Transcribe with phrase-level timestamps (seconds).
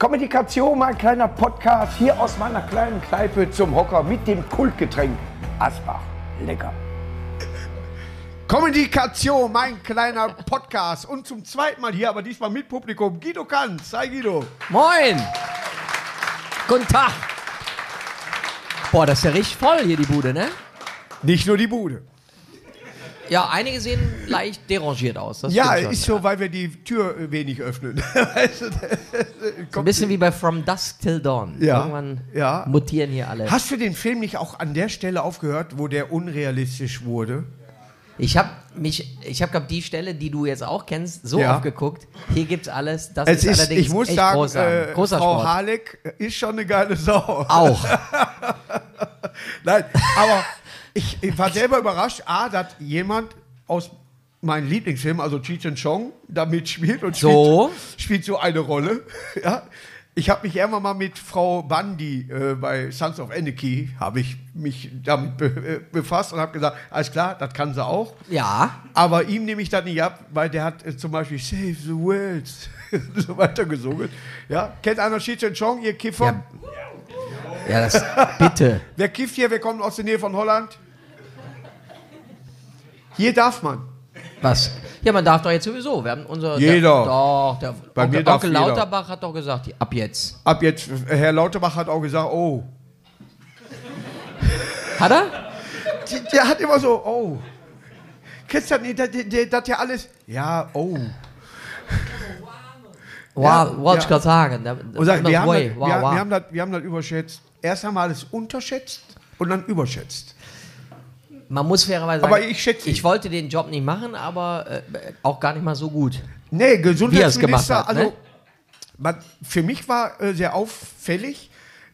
[0.00, 5.14] Kommunikation, mein kleiner Podcast, hier aus meiner kleinen Kneipe zum Hocker mit dem Kultgetränk
[5.58, 6.00] Asbach.
[6.46, 6.72] Lecker.
[8.48, 11.04] Kommunikation, mein kleiner Podcast.
[11.04, 13.92] Und zum zweiten Mal hier, aber diesmal mit Publikum, Guido Kanz.
[13.92, 14.42] Hi Guido.
[14.70, 15.22] Moin!
[16.66, 17.12] Guten Tag!
[18.90, 20.48] Boah, das ist ja richtig voll hier, die Bude, ne?
[21.22, 22.04] Nicht nur die Bude.
[23.30, 25.40] Ja, einige sehen leicht derangiert aus.
[25.42, 27.96] Das Ja, ist so, weil wir die Tür wenig öffnen.
[28.14, 31.54] weißt du, Ein bisschen wie bei From Dusk Till Dawn.
[31.60, 32.64] Ja, Irgendwann ja.
[32.68, 33.48] mutieren hier alle.
[33.50, 37.44] Hast du den Film nicht auch an der Stelle aufgehört, wo der unrealistisch wurde?
[38.18, 41.54] Ich habe mich, ich habe die Stelle, die du jetzt auch kennst, so Ja.
[41.54, 42.06] oft geguckt.
[42.34, 43.14] Hier gibt's alles.
[43.14, 44.90] Das Es ist, ist, allerdings ich muss echt sagen, großartig.
[44.90, 45.48] äh, großer Frau Sport.
[45.54, 47.46] Halleck ist schon eine geile Sau.
[47.48, 47.82] Auch.
[49.64, 49.84] Nein,
[50.18, 50.44] aber
[50.94, 53.34] ich, ich war selber überrascht, A, dass jemand
[53.66, 53.90] aus
[54.42, 57.70] meinem Lieblingsfilm, also Cheech and Chong, da mitspielt und So.
[57.76, 59.04] spielt, spielt so eine Rolle.
[59.42, 59.62] Ja.
[60.16, 64.36] Ich habe mich irgendwann mal mit Frau Bundy äh, bei Sons of Anarchy, habe ich
[64.54, 68.12] mich damit be äh, befasst und habe gesagt, alles klar, das kann sie auch.
[68.28, 68.82] Ja.
[68.92, 71.94] Aber ihm nehme ich das nicht ab, weil der hat äh, zum Beispiel Save the
[71.94, 72.48] World
[73.16, 74.08] so weiter gesungen.
[74.48, 76.24] Ja, kennt einer Cheech and Chong, ihr Kiffer?
[76.26, 76.44] Ja.
[77.68, 78.02] Ja, das.
[78.38, 78.80] Bitte.
[78.96, 79.50] Wer kifft hier?
[79.50, 80.78] Wer kommt aus der Nähe von Holland?
[83.16, 83.82] Hier darf man.
[84.40, 84.70] Was?
[85.02, 86.02] Ja, man darf doch jetzt sowieso.
[86.04, 86.58] Wir haben unser.
[86.58, 86.80] Jeder.
[86.80, 88.66] Der, doch, der Bei Onkel, mir darf Onkel jeder.
[88.66, 90.40] Lauterbach hat doch gesagt, ab jetzt.
[90.44, 92.64] Ab jetzt, Herr Lauterbach hat auch gesagt, oh.
[94.98, 95.24] Hat er?
[96.10, 97.38] Der, der hat immer so, oh.
[98.48, 99.52] Kennst du das nicht?
[99.52, 100.98] Das ja alles, ja, oh.
[103.34, 104.08] Wow, Ja, wollte ich ja.
[104.08, 104.66] gerade sagen.
[104.96, 105.88] Und wir, haben das, wow, wir, wow.
[106.28, 107.42] wir, wir haben das überschätzt.
[107.62, 109.02] Erst wir alles unterschätzt
[109.38, 110.34] und dann überschätzt.
[111.48, 114.82] Man muss fairerweise sagen, Aber ich schätze ich wollte den Job nicht machen, aber äh,
[115.22, 116.22] auch gar nicht mal so gut.
[116.50, 118.12] Nee, er es Gesundheitsminister, hat, also ne?
[118.98, 121.50] man, für mich war äh, sehr auffällig,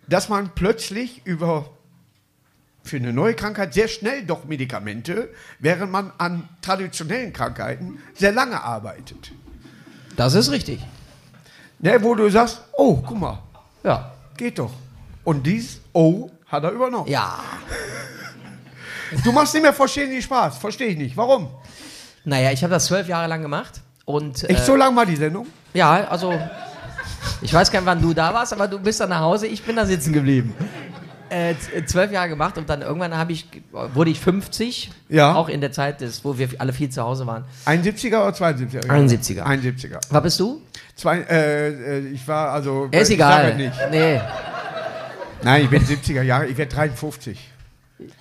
[0.08, 1.70] dass man plötzlich über
[2.82, 8.62] für eine neue Krankheit sehr schnell doch Medikamente, während man an traditionellen Krankheiten sehr lange
[8.62, 9.32] arbeitet.
[10.16, 10.80] Das ist richtig.
[11.78, 13.42] Ne, wo du sagst, oh, guck mal,
[13.82, 14.12] Ja.
[14.36, 14.72] geht doch.
[15.26, 17.08] Und dies, oh, hat er übernommen.
[17.10, 17.38] Ja.
[19.24, 21.16] Du machst nicht mehr verstehen die Spaß, verstehe ich nicht.
[21.16, 21.48] Warum?
[22.24, 23.80] Naja, ich habe das zwölf Jahre lang gemacht.
[24.04, 25.46] Und äh, Echt so lang mal die Sendung?
[25.74, 26.34] ja, also
[27.40, 29.62] ich weiß gar nicht, wann du da warst, aber du bist dann nach Hause, ich
[29.62, 30.54] bin da sitzen geblieben.
[31.28, 33.46] Äh, z- zwölf Jahre gemacht und dann irgendwann habe ich,
[33.94, 35.34] wurde ich 50, Ja.
[35.34, 37.44] auch in der Zeit, des, wo wir alle viel zu Hause waren.
[37.64, 38.86] 71er oder 72er?
[38.86, 39.42] 71er.
[39.44, 39.98] 71er.
[40.10, 40.62] Was bist du?
[40.96, 42.88] Zwei, äh, äh, ich war also.
[42.90, 43.50] Ist ich egal.
[43.52, 43.72] es nicht.
[43.90, 44.20] Nee.
[45.42, 47.38] Nein, ich bin 70er Jahre, ich werde 53.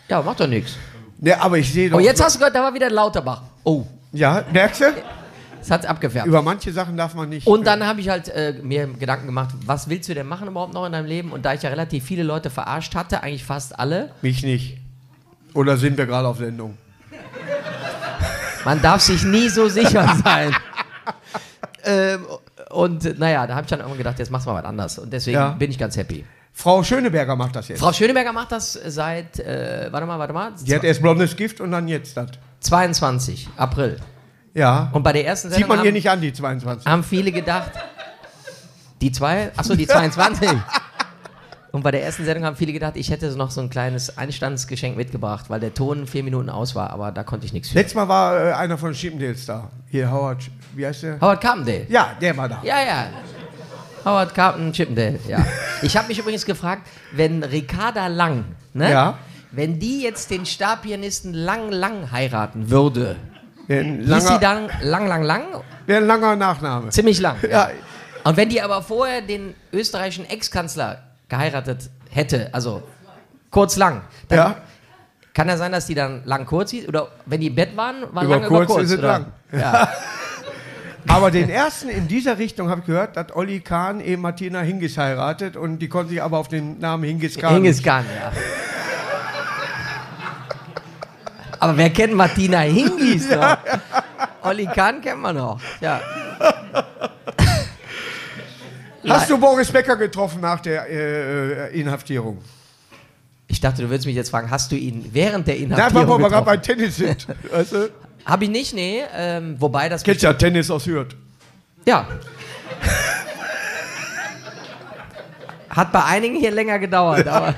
[0.07, 0.75] Ja, macht doch nichts.
[1.19, 1.97] Ne, aber ich sehe doch.
[1.97, 3.41] Oh, jetzt hast du gehört, da war wieder Lauterbach.
[3.63, 4.85] Oh, Ja, merkst du?
[5.59, 6.27] das hat's abgefärbt.
[6.27, 7.47] Über manche Sachen darf man nicht.
[7.47, 10.73] Und dann habe ich halt äh, mir Gedanken gemacht, was willst du denn machen überhaupt
[10.73, 11.31] noch in deinem Leben?
[11.31, 14.77] Und da ich ja relativ viele Leute verarscht hatte, eigentlich fast alle, Mich nicht.
[15.53, 16.77] Oder sind wir gerade auf Sendung?
[18.65, 20.55] man darf sich nie so sicher sein.
[21.83, 22.25] ähm,
[22.71, 24.99] und naja, da habe ich dann irgendwann gedacht, jetzt machst du mal was anderes.
[24.99, 25.49] Und deswegen Ja.
[25.51, 26.25] bin ich ganz happy.
[26.57, 27.79] Frau Schöneberger macht das jetzt.
[27.79, 31.59] Frau Schöneberger macht das seit, äh, warte mal, warte mal, Die hat erst blondes Gift
[31.59, 32.29] und dann jetzt das.
[32.61, 33.99] 22 April.
[34.53, 34.89] Ja.
[34.93, 36.87] Und bei der ersten Sieht Sendung man haben, ihr nicht an, die 22.
[36.87, 37.71] haben viele gedacht,
[39.01, 40.49] die zwei, achso, die 22.
[41.73, 44.95] Und bei der ersten Sendung haben viele gedacht, ich hätte noch so ein kleines Einstandsgeschenk
[44.95, 47.75] mitgebracht, weil der Ton vier Minuten aus war, aber da konnte ich nichts für.
[47.75, 49.69] Letztes Mal war äh, einer von Chippendales da.
[49.91, 51.19] Hier, Howard, wie heißt der?
[51.19, 51.85] Howard Carpendale.
[51.89, 52.61] Ja, der war da.
[52.63, 53.07] Ja, ja.
[54.05, 55.45] Howard Carpenter Chippendale, ja.
[55.81, 58.91] Ich habe mich übrigens gefragt, wenn Ricarda Lang, ne?
[58.91, 59.17] Ja.
[59.51, 63.15] Wenn die jetzt den Starpianisten Lang Lang heiraten würde,
[63.67, 65.43] hieß sie dann Lang Lang Lang?
[65.87, 66.89] wär ein langer Nachname.
[66.89, 67.37] Ziemlich lang.
[67.49, 67.69] Ja.
[68.23, 72.81] Und wenn die aber vorher den österreichischen Ex-Kanzler geheiratet hätte, also
[73.51, 74.55] kurz lang, dann Ja.
[75.33, 78.03] kann ja sein, dass die dann lang kurz hieß, oder wenn die im Bett waren,
[78.11, 78.83] war Über lang kurz über kurz.
[78.85, 79.25] ist es lang.
[79.51, 79.89] Ja.
[81.07, 84.97] Aber den ersten in dieser Richtung habe ich gehört, hat Olli Kahn eben Martina Hingis
[84.97, 87.53] heiratet und die konnte sich aber auf den Namen Hingis Kahn.
[87.55, 88.31] Hingis Khan, ja.
[91.59, 93.57] Aber wer kennt Martina Hingis noch?
[94.43, 95.59] Olli Kahn kennt man noch.
[95.81, 96.01] Ja.
[99.07, 102.39] Hast du Boris Becker getroffen nach der äh, Inhaftierung?
[103.47, 106.19] Ich dachte, du würdest mich jetzt fragen, hast du ihn während der Nein, Inhaftierung weil
[106.19, 106.57] wir gerade bei?
[106.57, 107.27] Tennis sind.
[107.51, 107.89] Weißt du?
[108.25, 109.03] Hab ich nicht, nee.
[109.15, 110.03] Ähm, wobei das...
[110.03, 111.15] Kennst ja Tennis aus Hürth.
[111.85, 112.07] Ja.
[115.69, 117.53] Hat bei einigen hier länger gedauert, aber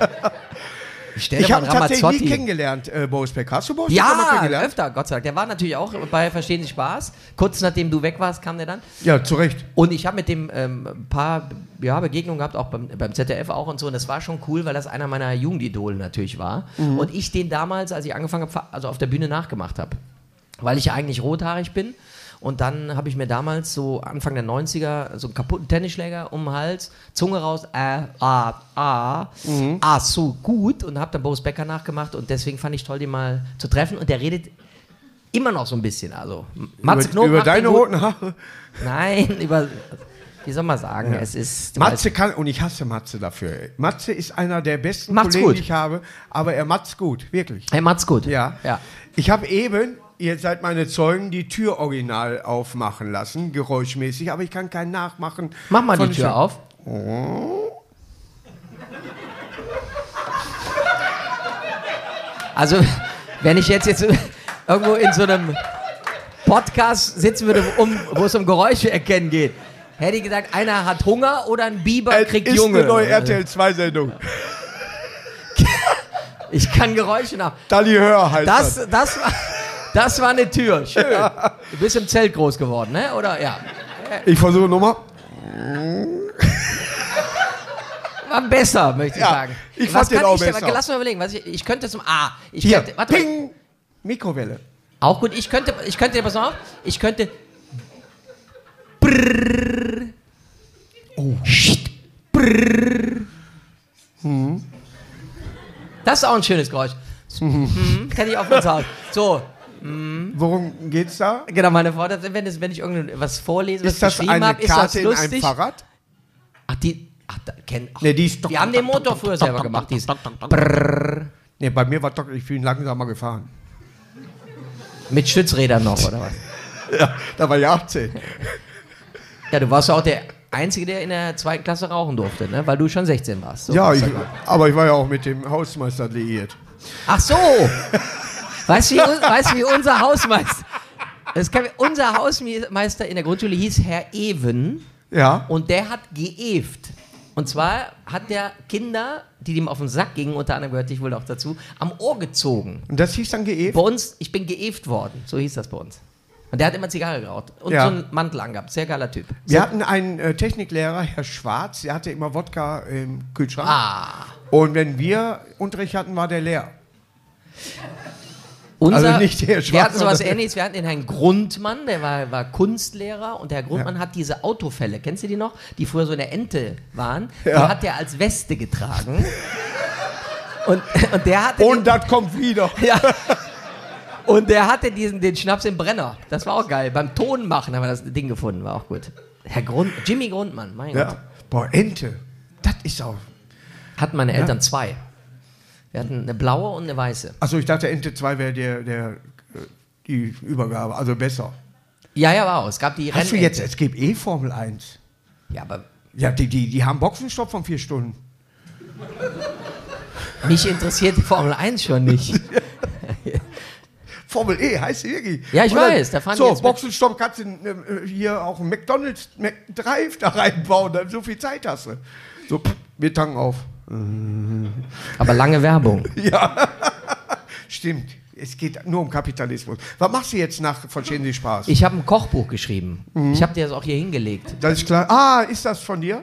[1.16, 3.56] Ich mal habe einen tatsächlich nie kennengelernt, äh, Boris Becker.
[3.56, 4.66] Hast du Boris Ja, kennengelernt?
[4.66, 5.24] öfter, Gott sei Dank.
[5.24, 7.12] Der war natürlich auch bei Verstehen Sie Spaß.
[7.36, 8.82] Kurz nachdem du weg warst, kam der dann.
[9.02, 9.64] Ja, zu Recht.
[9.74, 11.48] Und ich habe mit dem ähm, ein paar
[11.80, 13.86] ja, Begegnungen gehabt, auch beim, beim ZDF auch und so.
[13.86, 16.68] Und das war schon cool, weil das einer meiner Jugendidole natürlich war.
[16.76, 16.98] Mhm.
[16.98, 19.96] Und ich den damals, als ich angefangen habe, also auf der Bühne nachgemacht habe.
[20.60, 21.94] Weil ich ja eigentlich rothaarig bin.
[22.40, 26.44] Und dann habe ich mir damals so Anfang der 90er so einen kaputten Tennisschläger um
[26.44, 29.78] den Hals, Zunge raus, äh, ah, ah, Mhm.
[29.80, 30.84] ah, so gut.
[30.84, 32.14] Und habe dann Boris Becker nachgemacht.
[32.14, 33.98] Und deswegen fand ich toll, den mal zu treffen.
[33.98, 34.46] Und der redet
[35.32, 36.12] immer noch so ein bisschen.
[36.12, 36.46] Also,
[36.80, 38.34] Matze über Knob über deine roten Haare.
[38.84, 39.66] Nein, über.
[40.44, 41.12] Wie soll man sagen?
[41.14, 41.76] Es ist.
[41.78, 43.52] Matze kann, und ich hasse Matze dafür.
[43.76, 45.56] Matze ist einer der besten Macht's Kollegen, gut.
[45.56, 46.00] die ich habe,
[46.30, 47.66] aber er macht's gut, wirklich.
[47.72, 48.24] Hey, Mats gut.
[48.26, 48.56] Ja.
[48.62, 48.80] ja.
[49.16, 54.50] Ich habe eben, ihr seid meine Zeugen, die Tür original aufmachen lassen, geräuschmäßig, aber ich
[54.50, 55.50] kann keinen nachmachen.
[55.70, 56.58] Mach mal die Tür auf.
[62.54, 62.84] Also,
[63.42, 64.04] wenn ich jetzt, jetzt
[64.66, 65.56] irgendwo in so einem
[66.44, 69.52] Podcast sitzen würde, um, wo es um Geräusche erkennen geht,
[69.98, 72.80] hätte ich gesagt, einer hat Hunger oder ein Biber Es kriegt ist Junge.
[72.80, 74.12] eine neue RTL 2 Sendung.
[76.50, 77.52] Ich kann Geräusche nach.
[77.68, 78.74] Dali Hör heißt das.
[78.74, 79.32] Das, das, war,
[79.94, 80.84] das war eine Tür.
[80.86, 81.04] Schön.
[81.70, 83.14] Du bist im Zelt groß geworden, ne?
[83.14, 83.40] Oder?
[83.40, 83.58] Ja.
[84.24, 84.96] Ich versuche nochmal.
[88.28, 89.56] War besser, möchte ich Ja, sagen.
[89.76, 90.70] ich was fand den kann auch ich, besser.
[90.72, 91.18] Lass mal überlegen.
[91.20, 92.32] Was ich, ich könnte zum A.
[92.52, 93.18] Ich Hier, könnte, warte mal.
[93.18, 93.50] ping,
[94.02, 94.60] Mikrowelle.
[95.00, 95.32] Auch gut.
[95.34, 96.54] Ich könnte, ich könnte, pass mal auf.
[96.84, 97.28] Ich könnte.
[99.00, 100.08] Brrr.
[101.16, 101.34] Oh.
[101.44, 101.88] Shit.
[102.32, 103.22] Brrr.
[106.04, 106.92] Das ist auch ein schönes Geräusch.
[107.40, 108.10] Mhm.
[108.14, 109.42] Kenn ich auch von zu Hause.
[109.80, 109.88] So,
[110.40, 111.44] Worum geht's da?
[111.46, 114.46] genau, meine Frau, das- wenn, das, wenn ich irgendwas vorlese, was Ist das geschrieben eine
[114.48, 115.40] habe, ist das Karte in einem lustig.
[115.40, 115.84] Fahrrad?
[116.66, 117.08] Ach, die.
[117.26, 119.90] Ach, da, kenn, ach, Nee, die ist doch- Wir haben den Motor früher selber gemacht.
[119.90, 121.26] Die ist brrr,
[121.58, 123.48] Nee, bei mir war doch, ich bin langsamer gefahren.
[125.10, 126.32] mit Stützrädern noch, oder was?
[126.98, 128.12] Ja, da war ich 18.
[129.52, 132.66] Ja, du warst ja auch der Einzige, der in der zweiten Klasse rauchen durfte, ne?
[132.66, 133.66] weil du schon 16 warst.
[133.66, 134.02] So, ja, ich,
[134.46, 136.56] aber ich war ja auch mit dem Hausmeister liiert.
[137.06, 137.34] Ach so!
[138.68, 140.64] Weißt du, wie, weißt wie unser Hausmeister.
[141.52, 145.46] Kann, unser Hausmeister in der Grundschule hieß Herr Even Ja.
[145.48, 146.88] und der hat geeft.
[147.34, 151.00] Und zwar hat der Kinder, die dem auf den Sack gingen, unter anderem gehörte ich
[151.00, 152.82] wohl auch dazu, am Ohr gezogen.
[152.88, 153.74] Und das hieß dann geeft?
[153.74, 156.00] Bei uns, ich bin geeft worden, so hieß das bei uns.
[156.50, 157.82] Und der hat immer Zigarre geraucht und Ja.
[157.84, 158.72] so einen Mantel angehabt.
[158.72, 159.26] Sehr geiler Typ.
[159.46, 163.68] Wir hatten einen äh, Techniklehrer, Herr Schwarz, der hatte immer Wodka im Kühlschrank.
[163.68, 164.26] Ah.
[164.50, 166.70] Und wenn wir Unterricht hatten, war der leer.
[168.80, 170.54] Unser, Also nicht der Wir Schwarze, hatten sowas ähnliches.
[170.54, 174.44] Wir hatten den Herrn Grundmann, der war, war Kunstlehrer und der Herr Grundmann hat diese
[174.44, 175.52] Autofälle, kennst du die noch?
[175.78, 177.28] Die früher so in der Ente waren.
[177.44, 177.68] Die Ja.
[177.68, 179.24] hat er als Weste getragen.
[180.66, 180.82] Und,
[181.12, 181.64] und der hatte.
[181.64, 182.70] Und das kommt wieder.
[182.80, 183.00] ja,
[184.26, 186.16] und der hatte diesen, den Schnaps im Brenner.
[186.28, 186.90] Das war auch geil.
[186.90, 189.10] Beim Ton machen haben wir das Ding gefunden, war auch gut.
[189.44, 191.08] Herr Grund, Jimmy Grundmann, mein Gott.
[191.08, 191.16] Ja.
[191.48, 192.16] Boah, Ente.
[192.62, 193.16] Das ist auch.
[193.96, 194.94] Hatten meine Eltern zwei.
[195.92, 197.34] Wir hatten eine blaue und eine weiße.
[197.40, 199.16] Achso, ich dachte, Ente 2 wäre der, der,
[200.06, 201.52] die Übergabe, also besser.
[202.14, 202.68] Ja, ja, wow.
[202.68, 203.60] Es gab die Hast du Rennente.
[203.60, 204.98] jetzt, es gibt eh Formel 1.
[205.50, 208.14] Ja, aber Ja, die, die, die haben Boxenstopp von vier Stunden.
[210.46, 212.38] mich interessiert die Formel 1 schon nicht.
[214.26, 215.40] Formel E heißt sie wirklich.
[215.52, 219.30] Ja, ich dann- weiß, da fahren So, Boxenstopp kannst du äh, hier auch einen McDonalds
[219.74, 221.96] Drive da reinbauen, dann so viel Zeit hast du.
[222.48, 223.56] So, pff, wir tanken auf.
[225.18, 226.04] Aber lange Werbung.
[227.68, 228.10] Stimmt.
[228.40, 229.78] Es geht nur um Kapitalismus.
[229.98, 231.66] Was machst du jetzt nach Verstehen Sie Spaß?
[231.68, 233.04] Ich habe ein Kochbuch geschrieben.
[233.14, 233.32] Mhm.
[233.32, 234.54] Ich habe dir das auch hier hingelegt.
[234.60, 235.06] das ist klar.
[235.10, 236.22] Ah, ist das von dir?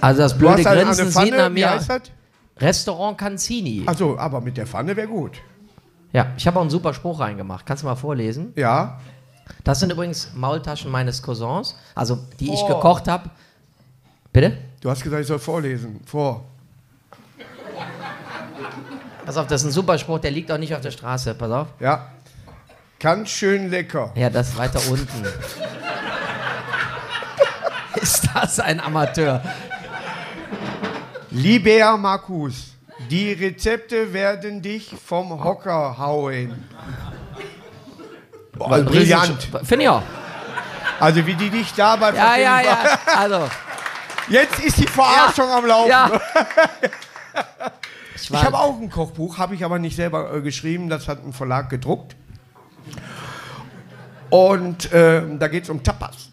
[0.00, 2.00] Also das blöde eine, Grinsen eine sieht nach Pfanne, wie mir.
[2.58, 3.82] Restaurant Canzini.
[3.86, 5.38] Also, aber mit der Pfanne wäre gut.
[6.12, 7.66] Ja, ich habe auch einen super Spruch reingemacht.
[7.66, 8.52] Kannst du mal vorlesen?
[8.56, 8.98] Ja.
[9.64, 12.68] Das sind übrigens Maultaschen meines Cousins, also die ich Oh.
[12.68, 13.30] gekocht habe.
[14.32, 14.56] Bitte?
[14.80, 16.00] Du hast gesagt, ich soll vorlesen.
[16.06, 16.44] Vor.
[19.26, 21.34] Pass auf, das ist ein super Spruch, der liegt auch nicht auf der Straße.
[21.34, 21.68] Pass auf.
[21.80, 22.08] Ja.
[22.98, 24.12] Ganz schön lecker.
[24.14, 25.24] Ja, das weiter unten.
[28.00, 29.42] ist das ein Amateur?
[31.30, 32.72] Lieber Markus,
[33.10, 36.64] die Rezepte werden dich vom Hocker hauen.
[38.52, 39.48] Boah, brillant.
[39.62, 40.02] Finde ich auch.
[40.98, 42.78] Also wie die dich dabei Ja, ja, ja.
[43.16, 43.48] Also,
[44.30, 45.90] Jetzt ist die Verarschung am Laufen.
[45.90, 46.10] ja.
[48.14, 51.24] Ich Ich habe auch ein Kochbuch, habe ich aber nicht selber äh, geschrieben, das hat
[51.24, 52.16] ein Verlag gedruckt.
[54.30, 56.30] Und ähm, da geht es um Tapas.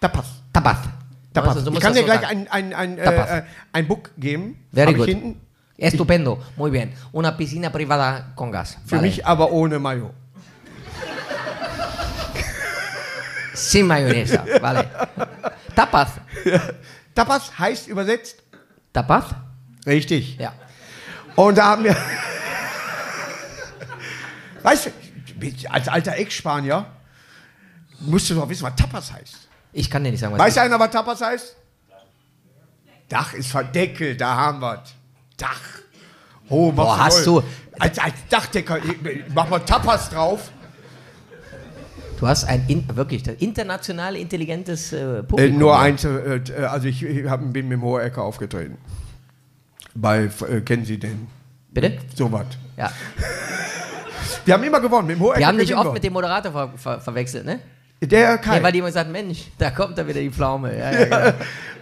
[0.00, 0.26] Tapas.
[0.52, 0.78] Tapas.
[1.32, 1.56] Tapas.
[1.56, 4.64] Also, du ich kann dir so gleich ein, ein, ein, äh, äh, ein Book geben.
[4.72, 5.08] Very good.
[5.08, 5.40] hinten.
[5.78, 6.92] Estupendo, muy bien.
[7.12, 8.78] Una piscina privada con gas.
[8.86, 9.02] Für Vale.
[9.02, 10.12] mich aber ohne Mayo.
[13.54, 14.88] Sin mayonesa, vale.
[15.74, 16.10] Tapas.
[17.14, 18.42] Tapas heißt übersetzt
[18.92, 19.24] Tapas?
[19.86, 20.36] richtig.
[20.38, 20.52] Ja.
[21.36, 21.96] Und da haben wir.
[24.62, 24.90] weißt du,
[25.70, 26.86] als alter Ex-Spanier
[28.00, 29.48] musst du doch wissen, was Tapas heißt.
[29.72, 31.56] Ich kann dir nicht sagen, was Weiß einer, was Tapas heißt?
[33.08, 34.82] Dach ist verdeckelt, da haben wir
[35.36, 35.60] Dach.
[36.48, 37.42] Oh, Boah, hast du-
[37.78, 38.78] Als, als Dachdecker,
[39.34, 40.50] mach mal Tapas drauf.
[42.22, 45.58] Du hast ein in, wirklich international intelligentes äh, Äh, Publikum.
[45.58, 45.80] nur ja.
[45.80, 48.78] eins, äh, äh, also ich, ich hab, bin mit dem Hohecker aufgetreten.
[49.92, 51.26] Bei, äh, kennen Sie den?
[51.72, 51.98] Bitte?
[52.14, 52.46] Sowas.
[52.76, 52.92] Ja.
[54.44, 55.08] Wir haben immer gewonnen.
[55.08, 55.92] Mit dem Hohecker Wir haben dich oft wir.
[55.94, 57.58] mit dem Moderator ver ver verwechselt, ne?
[58.00, 58.58] Der Kai.
[58.58, 60.78] Nee, weil die immer gesagt Mensch, da kommt da wieder die Pflaume.
[60.78, 61.32] Ja, ja, genau.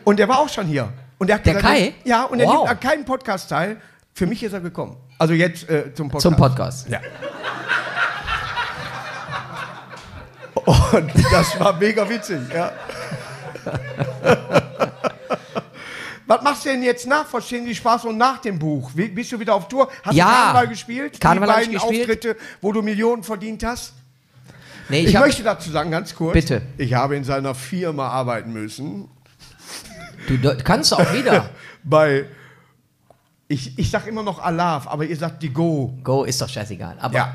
[0.04, 0.90] Und der war auch schon hier.
[1.18, 1.92] Und der, hat Der gesagt, Kai?
[2.04, 2.56] Ja, und er Wow.
[2.60, 3.76] nimmt an keinen Podcast teil.
[4.14, 4.96] Für mich ist er gekommen.
[5.18, 6.22] Also jetzt äh, zum Podcast.
[6.22, 6.88] Zum Podcast.
[6.88, 7.00] Ja.
[10.66, 12.72] Und das war mega witzig, ja.
[16.26, 18.90] Was machst du denn jetzt nach Verstehen Sie Spaß und nach dem Buch?
[18.94, 19.90] Wie, bist du wieder auf Tour?
[20.02, 20.24] Hast Ja.
[20.26, 21.20] du Karneval gespielt?
[21.20, 22.00] Karneval Die beiden gespielt.
[22.02, 23.94] Auftritte, wo du Millionen verdient hast?
[24.88, 26.34] Nee, Ich, ich, hab, möchte dazu sagen, ganz kurz.
[26.34, 26.62] Bitte.
[26.78, 29.08] Ich habe in seiner Firma arbeiten müssen.
[30.28, 31.50] du, du kannst auch wieder.
[31.82, 32.26] Bei,
[33.48, 35.96] ich, ich sag immer noch Alaf, aber ihr sagt die Go.
[36.04, 36.96] Go ist doch scheißegal.
[37.00, 37.34] Aber Ja.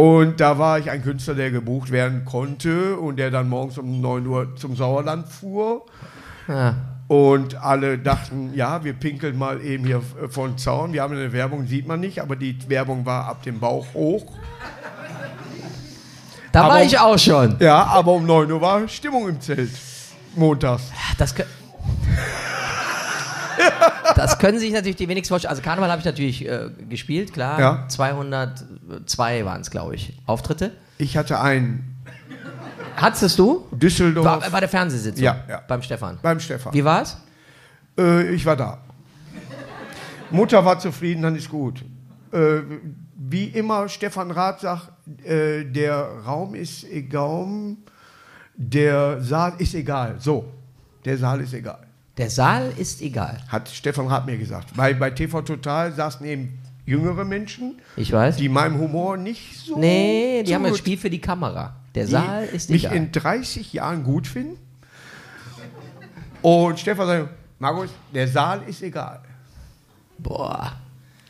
[0.00, 4.00] Und da war ich ein Künstler, der gebucht werden konnte und der dann morgens um
[4.00, 5.84] 9 Uhr zum Sauerland fuhr.
[6.48, 6.72] Ah.
[7.06, 10.94] Und alle dachten, ja, wir pinkeln mal eben hier von Zaun.
[10.94, 14.24] Wir haben eine Werbung, sieht man nicht, aber die Werbung war ab dem Bauch hoch.
[16.50, 17.56] da Aber- war ich auch schon.
[17.60, 19.70] Ja, aber um 9 Uhr war Stimmung im Zelt.
[20.34, 20.84] Montags.
[21.18, 21.44] Das, kö-
[24.16, 25.50] das können sich natürlich die wenigsten vorstellen.
[25.50, 27.60] Also Karneval habe ich natürlich äh, gespielt, klar.
[27.60, 27.84] Ja.
[27.88, 30.72] 202 waren es, glaube ich, Auftritte.
[30.98, 32.00] Ich hatte einen
[32.96, 33.66] Hattest du?
[33.72, 35.24] Düsseldorf War, bei der Fernsehsitzung?
[35.24, 35.62] Ja, ja.
[35.66, 36.18] Beim Stefan.
[36.20, 36.74] beim Stefan.
[36.74, 37.16] Wie war's?
[37.98, 38.78] Äh, ich war da.
[40.30, 41.82] Mutter war zufrieden, dann ist gut.
[42.32, 42.60] Äh,
[43.16, 44.90] wie immer, Stefan Rath sagt,
[45.24, 47.76] äh, der Raum ist egal,
[48.54, 50.16] der Saal ist egal.
[50.18, 50.44] So,
[51.04, 51.86] der Saal ist egal.
[52.20, 53.38] Der Saal ist egal.
[53.48, 54.76] Hat Stefan Rath mir gesagt.
[54.76, 58.36] Bei, bei TV Total saßen eben jüngere Menschen, Ich weiß.
[58.36, 59.78] die meinem Humor nicht so.
[59.78, 61.76] nee, die haben ein Spiel für die Kamera.
[61.94, 62.96] Der Saal ist mich egal.
[62.96, 64.58] in 30 Jahren gut finden.
[66.42, 69.20] Und Stefan sagt, Markus, der Saal ist egal.
[70.18, 70.72] Boah.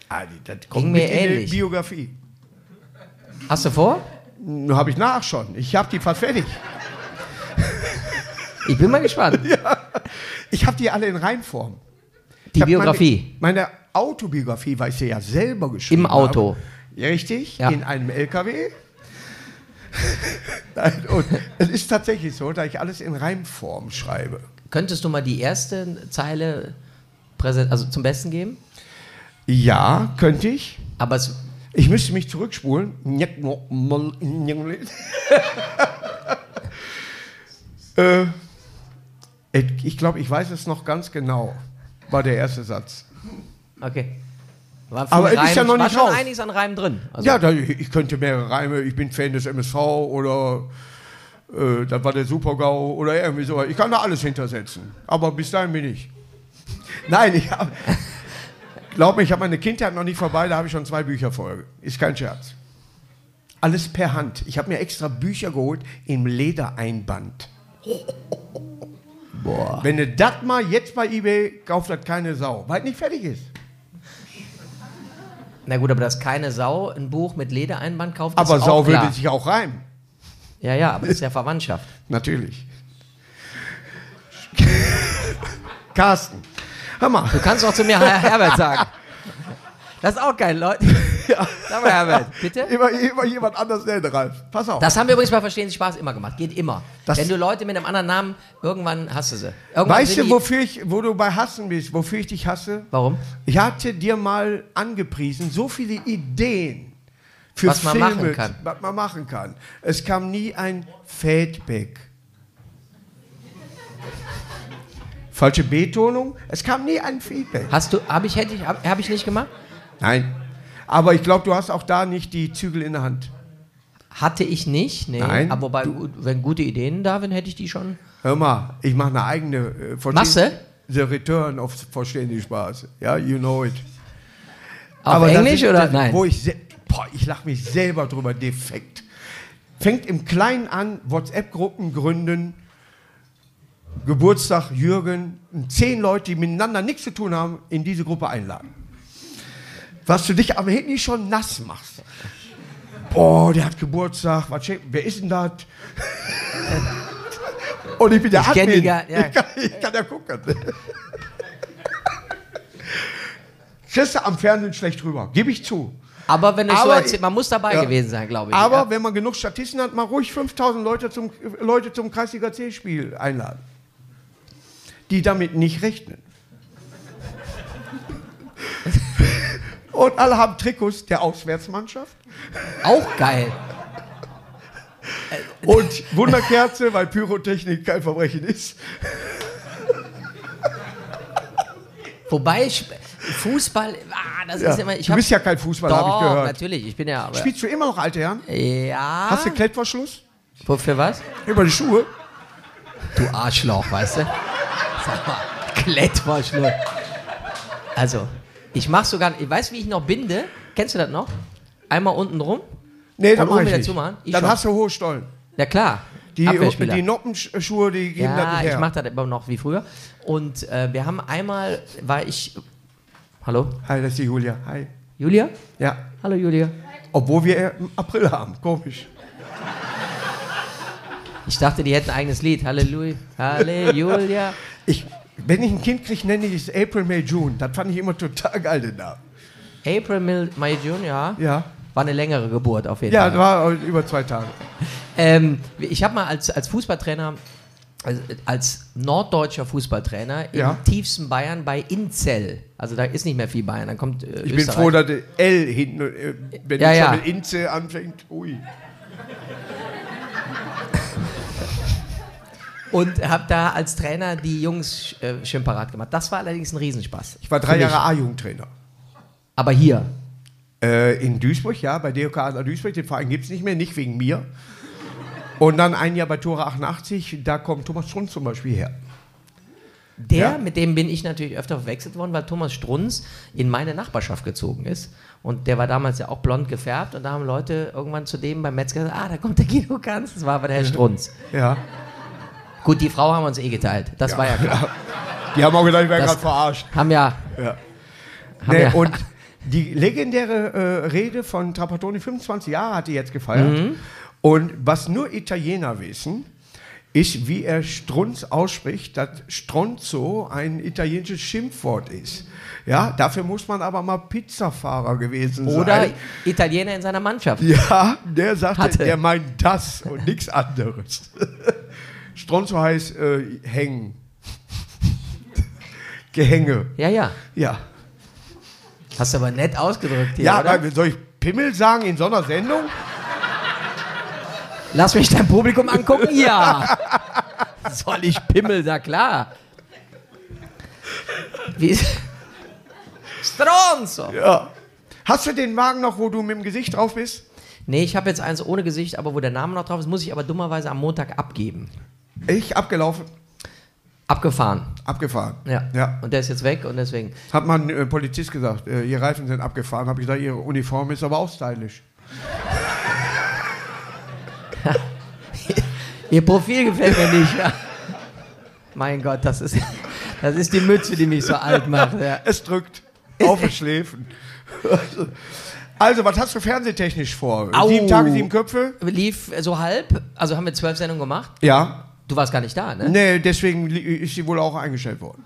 [0.09, 1.51] Ah, die- das Ging kommt mir mit in die ähnlich.
[1.53, 2.11] Biografie.
[3.49, 4.01] Hast du vor?
[4.71, 5.55] Habe ich nach schon.
[5.57, 6.45] Ich habe die fast fertig.
[8.73, 9.41] Ich bin mal gespannt.
[10.53, 11.75] Ich habe die alle in Reinform.
[12.57, 13.37] Die Biografie.
[13.39, 16.51] Meine, meine Autobiografie, weil ich sie ja selber geschrieben Im Auto.
[16.57, 16.61] Habe.
[16.97, 17.69] Ja, richtig, Ja.
[17.71, 18.71] in einem LKW.
[20.75, 21.25] Nein, und
[21.59, 24.41] es ist tatsächlich so, dass ich alles in Reimform schreibe.
[24.71, 26.75] Könntest du mal die erste Zeile
[27.39, 28.57] präsent, also zum Besten geben?
[29.47, 30.79] Ja, könnte ich.
[30.99, 31.35] Aber es,
[31.73, 32.95] Ich müsste mich zurückspulen.
[37.97, 38.27] äh,
[39.53, 41.55] ich glaube, ich weiß es noch ganz genau,
[42.11, 43.05] war der erste Satz.
[43.81, 44.17] okay.
[44.89, 46.15] War Aber es ist ja noch war nicht schon raus.
[46.19, 47.01] einiges an Reim drin.
[47.13, 48.81] Also, Ja, da, ich könnte mehrere Reime.
[48.81, 50.65] Ich bin Fan des MSV oder
[51.57, 53.63] äh, das war der Supergau oder irgendwie so.
[53.63, 54.91] Ich kann da alles hintersetzen.
[55.07, 56.11] Aber bis dahin bin ich.
[57.09, 57.71] Nein, ich habe.
[58.97, 61.31] Glaub mir, ich habe meine Kindheit noch nicht vorbei, da habe ich schon zwei Bücher
[61.31, 61.65] voll.
[61.81, 62.55] Ist kein Scherz.
[63.61, 64.43] Alles per Hand.
[64.47, 67.49] Ich habe mir extra Bücher geholt im Ledereinband.
[69.43, 69.81] Boah.
[69.83, 73.25] Wenn du das mal jetzt bei eBay kauft, das keine Sau, weil es nicht fertig
[73.25, 73.43] ist.
[75.67, 78.87] Na gut, aber dass keine Sau ein Buch mit Ledereinband kauft, Aber ist Sau auch
[78.87, 79.03] klar.
[79.03, 79.81] würde sich auch reimen.
[80.61, 81.87] Ja, ja, aber das ist ja Verwandtschaft.
[82.09, 82.67] Natürlich.
[85.95, 86.43] Carsten,
[86.99, 87.29] hör mal.
[87.33, 88.83] Du kannst auch zu mir Herr Herbert sagen.
[90.03, 90.87] Das ist auch geil, Leute.
[91.31, 91.47] Ja.
[91.69, 92.61] Sag mal, Herbert, bitte?
[92.61, 94.33] Immer, immer jemand anders nennen, Ralf.
[94.51, 94.81] Pass auf.
[94.81, 96.37] Das haben wir übrigens bei Verstehen Sie Spaß immer gemacht.
[96.37, 96.83] Geht immer.
[97.07, 99.53] Das- Wenn du Leute mit einem anderen Namen, irgendwann hast du sie.
[99.75, 102.85] Irgendwann weißt du, wofür ich, wo du bei Hassen bist, wofür ich dich hasse?
[102.91, 103.17] Warum?
[103.47, 106.93] Ich hatte dir mal angepriesen, so viele Ideen
[107.55, 108.55] für Was man Filme, machen kann.
[108.65, 109.55] was man machen kann.
[109.83, 112.01] Es kam nie ein Feedback.
[115.33, 117.67] Falsche Betonung, es kam nie ein Feedback.
[117.71, 119.47] Hast du, habe ich, hätte ich, habe hab ich nicht gemacht?
[120.01, 120.35] Nein.
[120.91, 123.31] Aber ich glaube, du hast auch da nicht die Zügel in der Hand.
[124.11, 125.21] Hatte ich nicht, nee.
[125.21, 128.75] Nein, Aber wobei, gut, wenn gute Ideen da wären, hätte ich die schon Hör mal,
[128.83, 129.59] ich mache eine eigene.
[130.05, 130.51] Äh, Masse?
[130.89, 132.89] The Return of Verständig Spaß.
[132.99, 133.73] Ja, you know it.
[135.05, 136.13] Auf das Englisch ist- oder das- nein?
[136.13, 136.53] Wo ich,
[136.89, 139.05] boah, ich lache mich selber drüber defekt.
[139.79, 142.55] Fängt im Kleinen an, WhatsApp-Gruppen gründen,
[144.07, 148.80] Geburtstag Jürgen, zehn Leute, die miteinander nichts zu tun haben, in diese Gruppe einladen.
[150.11, 152.03] Was du dich am Handy schon nass machst.
[153.15, 155.53] Boah, der hat Geburtstag, was wer ist denn das?
[158.01, 158.83] Und ich bin der Ich die Admin.
[158.83, 159.27] gar- ja.
[159.29, 160.41] ich, kann, ich kann ja gucken.
[163.93, 165.95] Kriegst du am Fernsehen schlecht rüber, gebe ich zu.
[166.27, 167.83] Aber wenn du so Aber erzählst, ich- man muss dabei Ja.
[167.85, 168.57] gewesen sein, glaube ich.
[168.57, 168.91] Aber ja.
[168.91, 173.61] wenn man genug Statisten hat, mal ruhig 5000 Leute zum, Leute zum Kreisliga C-Spiel einladen.
[175.11, 176.19] Die damit nicht rechnen.
[180.01, 182.17] Und alle haben Trikots der Auswärtsmannschaft.
[182.85, 183.53] auch geil.
[185.67, 188.77] Und Wunderkerze, weil Pyrotechnik kein Verbrechen ist.
[192.31, 194.71] Wobei Fußball, ah, das Ja.
[194.71, 194.97] ist immer.
[194.97, 196.47] Ich du bist ja kein Fußballer, habe ich gehört.
[196.47, 196.87] natürlich.
[196.87, 197.25] Ich bin ja.
[197.27, 198.41] Aber, Spielst du immer noch, alte Herren?
[198.49, 199.27] ja.
[199.31, 200.23] Hast du Klettverschluss?
[200.65, 201.21] Wofür was?
[201.47, 202.07] Über die Schuhe?
[203.17, 204.21] Du Arschloch, weißt du?
[205.05, 205.37] Sag mal,
[205.75, 206.73] Klettverschluss.
[207.97, 208.27] Also,
[208.73, 210.45] ich mach sogar, ich weiß, wie ich noch binde.
[210.75, 211.29] Kennst du das noch?
[211.89, 212.61] Einmal unten drum.
[213.17, 213.89] Nee, das Und mach ich nicht.
[214.25, 214.51] Ich Dann schon.
[214.51, 215.25] hast du hohe Stollen.
[215.57, 216.03] Ja klar.
[216.37, 218.73] Die, die Noppenschuhe, die geben das ja, nicht her.
[218.75, 219.85] ich mach das immer noch wie früher.
[220.25, 222.57] Und äh, wir haben einmal, war ich.
[223.45, 223.69] Hallo?
[223.89, 224.57] Hi, das ist die Julia.
[224.65, 224.87] Hi.
[225.19, 225.51] Julia?
[225.79, 225.99] Ja.
[226.23, 226.71] Hallo Julia.
[227.13, 228.55] Obwohl wir im April haben.
[228.63, 229.07] Komisch.
[231.47, 232.65] Ich dachte, die hätten ein eigenes Lied.
[232.65, 233.17] Halleluja.
[233.37, 234.55] Halleluja.
[234.87, 235.05] Ich,
[235.37, 237.55] wenn ich ein Kind kriege, nenne ich es April, May, June.
[237.59, 239.21] Das fand ich immer total geil, den Namen.
[239.87, 241.35] April, May, May, June, ja.
[241.39, 241.65] Ja.
[241.95, 243.31] War eine längere Geburt auf jeden Ja, Fall.
[243.31, 244.47] das war über zwei Tage.
[245.17, 247.35] Ähm, ich habe mal als, als Fußballtrainer,
[248.05, 250.71] also als norddeutscher Fußballtrainer Ja.
[250.79, 254.43] im tiefsten Bayern bei Inzell, also da ist nicht mehr viel Bayern, dann kommt äh,
[254.43, 254.77] Ich bin Österreich.
[254.77, 256.35] froh, dass der L hinten, äh,
[256.67, 257.11] wenn Ja, ja.
[257.13, 258.25] mit Inze anfängt.
[258.31, 258.57] Ui.
[262.93, 266.09] Und habe da als Trainer die Jungs äh, schön parat gemacht.
[266.13, 267.39] Das war allerdings ein Riesenspaß.
[267.41, 267.79] Ich war drei.
[267.79, 268.67] Jahre A-Jugendtrainer.
[269.57, 270.05] Aber hier.
[270.83, 272.95] Äh, in Duisburg, ja, bei DOK Adler Duisburg.
[272.95, 274.45] Den Verein gibt es nicht mehr, nicht wegen mir.
[275.59, 278.91] Und dann ein Jahr bei Tore 88, da kommt Thomas Strunz zum Beispiel her.
[280.17, 280.59] Der, Ja.
[280.59, 283.25] mit dem bin ich natürlich öfter verwechselt worden, weil Thomas Strunz
[283.55, 285.13] in meine Nachbarschaft gezogen ist.
[285.43, 287.15] Und der war damals ja auch blond gefärbt.
[287.15, 289.99] Und da haben Leute irgendwann zu dem beim Metzger gesagt, ah, da kommt der Guido
[289.99, 290.35] Kanz.
[290.35, 291.31] Das war aber der Herr Strunz.
[291.53, 291.77] Ja.
[292.85, 294.13] Gut, die Frau haben wir uns eh geteilt.
[294.19, 294.89] Das war ja klar.
[295.57, 296.87] Die haben auch gedacht, ich Das- gerade verarscht.
[296.95, 297.35] Haben ja.
[297.59, 297.65] Ja.
[297.65, 297.77] Haben
[298.69, 299.11] Nee, ja und
[299.65, 303.69] die legendäre äh, Rede von Trapattoni, 25 Jahre hat die jetzt gefeiert.
[303.79, 303.97] Mhm.
[304.41, 306.47] Und was nur Italiener wissen,
[307.13, 312.47] ist, wie er Strunz ausspricht, dass Stronzo ein italienisches Schimpfwort ist.
[312.87, 316.13] Ja, dafür muss man aber mal Pizzafahrer gewesen Oder sein.
[316.45, 317.63] Italiener in seiner Mannschaft.
[317.63, 318.99] Ja, der sagte, Hatte.
[318.99, 321.31] der meint das und nichts anderes.
[322.41, 324.15] Stronzo heißt äh, hängen.
[326.33, 326.87] Gehänge.
[326.97, 327.31] Ja, ja.
[327.55, 327.79] Ja.
[329.19, 330.71] Hast du aber nett ausgedrückt hier, Ja, oder?
[330.73, 332.83] aber soll ich Pimmel sagen in so einer Sendung?
[334.95, 336.29] Lass mich dein Publikum angucken?
[336.35, 336.97] Ja.
[337.93, 338.83] Soll ich Pimmel?
[338.85, 339.53] Na klar.
[341.77, 342.05] Wie ist...
[343.43, 344.33] Stronzo.
[344.33, 344.71] Ja.
[345.27, 347.45] Hast du den Wagen noch, wo du mit dem Gesicht drauf bist?
[347.87, 350.23] Nee, ich habe jetzt eins ohne Gesicht, aber wo der Name noch drauf ist, muss
[350.23, 351.91] ich aber dummerweise am Montag abgeben.
[352.47, 353.25] Ich abgelaufen,
[354.27, 354.83] Abgefahren.
[355.05, 355.57] abgefahren.
[355.65, 355.89] Ja.
[355.93, 356.19] ja.
[356.23, 357.33] Und der ist jetzt weg und deswegen.
[357.53, 360.09] Hat man äh, Polizist gesagt, äh, Ihre Reifen sind abgefahren.
[360.09, 362.03] Habe ich gesagt, Ihre Uniform ist aber auch stylisch.
[366.31, 367.59] Ihr Profil gefällt mir nicht.
[367.59, 367.73] Ja.
[368.95, 369.77] Mein Gott, das ist,
[370.41, 372.21] das ist die Mütze, die mich so alt macht.
[372.21, 372.41] Ja.
[372.45, 373.03] Es drückt
[373.43, 374.27] auf die Schläfen.
[375.99, 377.71] Also, was hast du fernsehtechnisch vor?
[377.73, 377.89] Au.
[377.89, 378.95] Sieben Tage, sieben Köpfe?
[379.01, 381.51] Lief so halb, also haben wir zwölf Sendungen gemacht.
[381.61, 382.10] Ja.
[382.31, 383.09] Du warst gar nicht da, ne?
[383.09, 385.45] Nee, deswegen ist sie wohl auch eingestellt worden.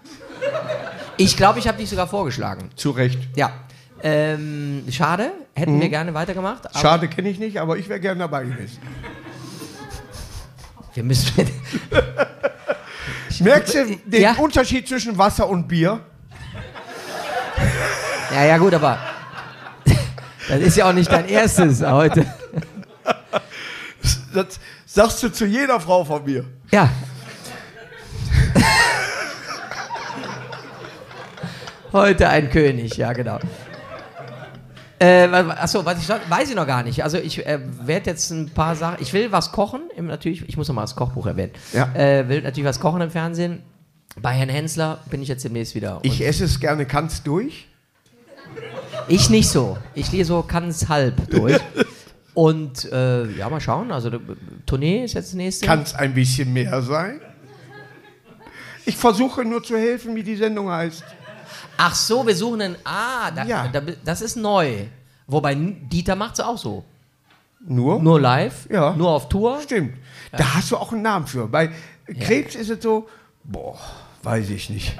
[1.16, 2.68] Ich glaube, ich habe dich sogar vorgeschlagen.
[2.76, 3.18] Zu Recht.
[3.36, 3.52] Ja.
[4.02, 6.64] Ähm, schade, hätten wir gerne weitergemacht.
[6.78, 8.76] Schade kenne ich nicht, aber ich wäre gerne dabei gewesen.
[10.92, 11.32] Wir müssen.
[13.40, 14.34] Merkst du den Ja.
[14.34, 16.00] Unterschied zwischen Wasser und Bier?
[18.34, 18.98] ja, ja, gut, aber.
[20.50, 22.26] Das ist ja auch nicht dein erstes heute.
[24.34, 24.60] Das
[24.94, 26.44] sagst du zu jeder Frau von mir.
[26.70, 26.88] Ja.
[31.92, 33.38] Heute ein König, ja, genau.
[35.00, 37.02] Äh, achso, was ich weiß ich noch gar nicht.
[37.02, 38.98] Also ich äh, werde jetzt ein paar Sachen.
[39.00, 40.48] Ich will was kochen, im, natürlich.
[40.48, 41.52] Ich muss noch mal das Kochbuch erwähnen.
[41.72, 41.92] Ja.
[41.94, 43.62] Äh, will natürlich was kochen im Fernsehen.
[44.20, 45.98] Bei Herrn Hensler bin ich jetzt demnächst wieder.
[46.02, 47.66] Ich esse es gerne ganz durch.
[49.08, 49.76] ich nicht so.
[49.94, 51.58] Ich gehe so ganz halb durch.
[52.34, 53.92] Und äh, ja, mal schauen.
[53.92, 54.18] Also die
[54.66, 55.66] Tournee ist jetzt das nächste.
[55.66, 57.20] Kann es ein bisschen mehr sein?
[58.86, 61.04] Ich versuche nur zu helfen, wie die Sendung heißt.
[61.76, 62.76] Ach so, wir suchen einen.
[62.84, 63.68] Ah, da, Ja.
[63.68, 64.84] da, das ist neu.
[65.26, 66.84] Wobei Dieter macht es auch so.
[67.66, 68.00] Nur?
[68.02, 68.92] Nur live, Ja.
[68.94, 69.60] nur auf Tour.
[69.62, 69.94] Stimmt.
[70.32, 71.46] Da hast du auch einen Namen für.
[71.46, 71.70] Bei
[72.20, 73.08] Krebs ist es so,
[73.44, 73.78] boah,
[74.22, 74.98] weiß ich nicht.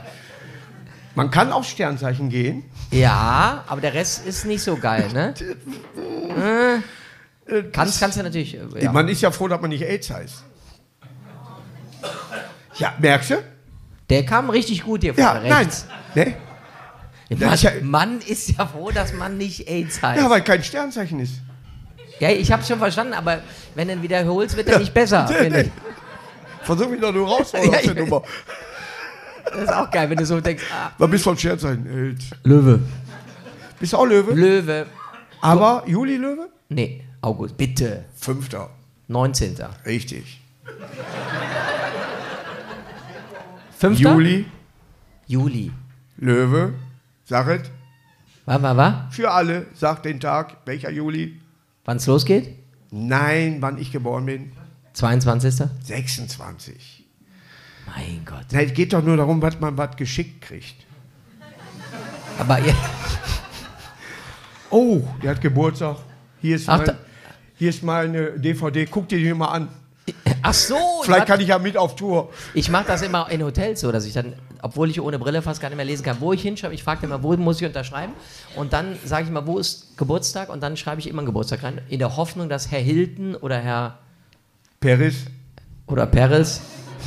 [1.15, 2.65] Man kann auf Sternzeichen gehen.
[2.91, 5.35] Ja, aber der Rest ist nicht so geil, ne?
[7.47, 8.55] äh, kannst, kannst du natürlich.
[8.55, 8.93] äh, Ja.
[8.93, 10.45] Man ist ja froh, dass man nicht AIDS heißt.
[12.77, 13.35] Ja, merkst du?
[14.11, 15.59] Der kam richtig gut hier Ja, vorne nein.
[15.65, 15.87] rechts.
[16.15, 16.35] Ne?
[17.31, 20.19] Mann, ist ja- Mann ist ja froh, dass man nicht AIDS heißt.
[20.19, 21.35] Ja, Ja, weil kein Sternzeichen ist.
[22.21, 23.41] ich hab's schon verstanden, aber
[23.75, 25.27] wenn du ihn wiederholst, wird er nicht besser.
[25.27, 25.71] finde ich.
[26.63, 28.23] Versuch mich doch nur raus Ja, aus der ich- Nummer.
[29.47, 31.87] Das ist auch geil, wenn du so denkst, ah, Was bist du vom Sternzeichen?
[32.11, 32.25] AIDS.
[32.45, 32.81] Löwe.
[33.79, 34.33] Bist du auch Löwe?
[34.35, 34.87] Löwe.
[35.41, 36.49] Aber Juli Löwe?
[36.71, 38.05] Nee, August, bitte.
[38.17, 38.69] Fünfter.
[39.09, 39.57] 19.
[39.87, 40.41] Richtig.
[43.79, 43.99] 5.
[43.99, 44.47] Juli,
[45.27, 45.73] Juli.
[46.17, 46.75] Löwe,
[47.25, 47.71] sag es.
[48.47, 49.11] Wann, wann, wann?
[49.11, 51.41] Für alle, sag den Tag, welcher Juli?
[51.85, 52.57] Wann es losgeht?
[52.91, 54.53] Nein, wann ich geboren bin.
[54.93, 55.67] 22.
[55.83, 57.05] 26.
[57.87, 58.47] Mein Gott.
[58.53, 60.77] Na, es geht doch nur darum, was man was geschickt kriegt.
[62.39, 62.75] Aber ihr,
[64.71, 65.97] Oh, der hat Geburtstag.
[66.41, 66.97] Hier ist, Ach, mein,
[67.65, 68.85] hier ist meine DVD.
[68.85, 69.69] Guck dir die mal an.
[70.43, 70.77] ach so.
[71.03, 72.29] Vielleicht ich kann ich ja mit auf Tour.
[72.53, 75.63] Ich mache das immer in Hotels so, dass ich dann, obwohl ich ohne Brille fast
[75.63, 78.13] gar nicht mehr lesen kann, wo ich hinschreibe, ich frage immer, wo muss ich unterschreiben?
[78.55, 80.51] Und dann sage ich mal, wo ist Geburtstag?
[80.51, 83.59] Und dann schreibe ich immer einen Geburtstag rein, in der Hoffnung, dass Herr Hilton oder
[83.59, 83.99] Herr
[84.79, 85.25] Paris,
[85.87, 86.61] oder Peres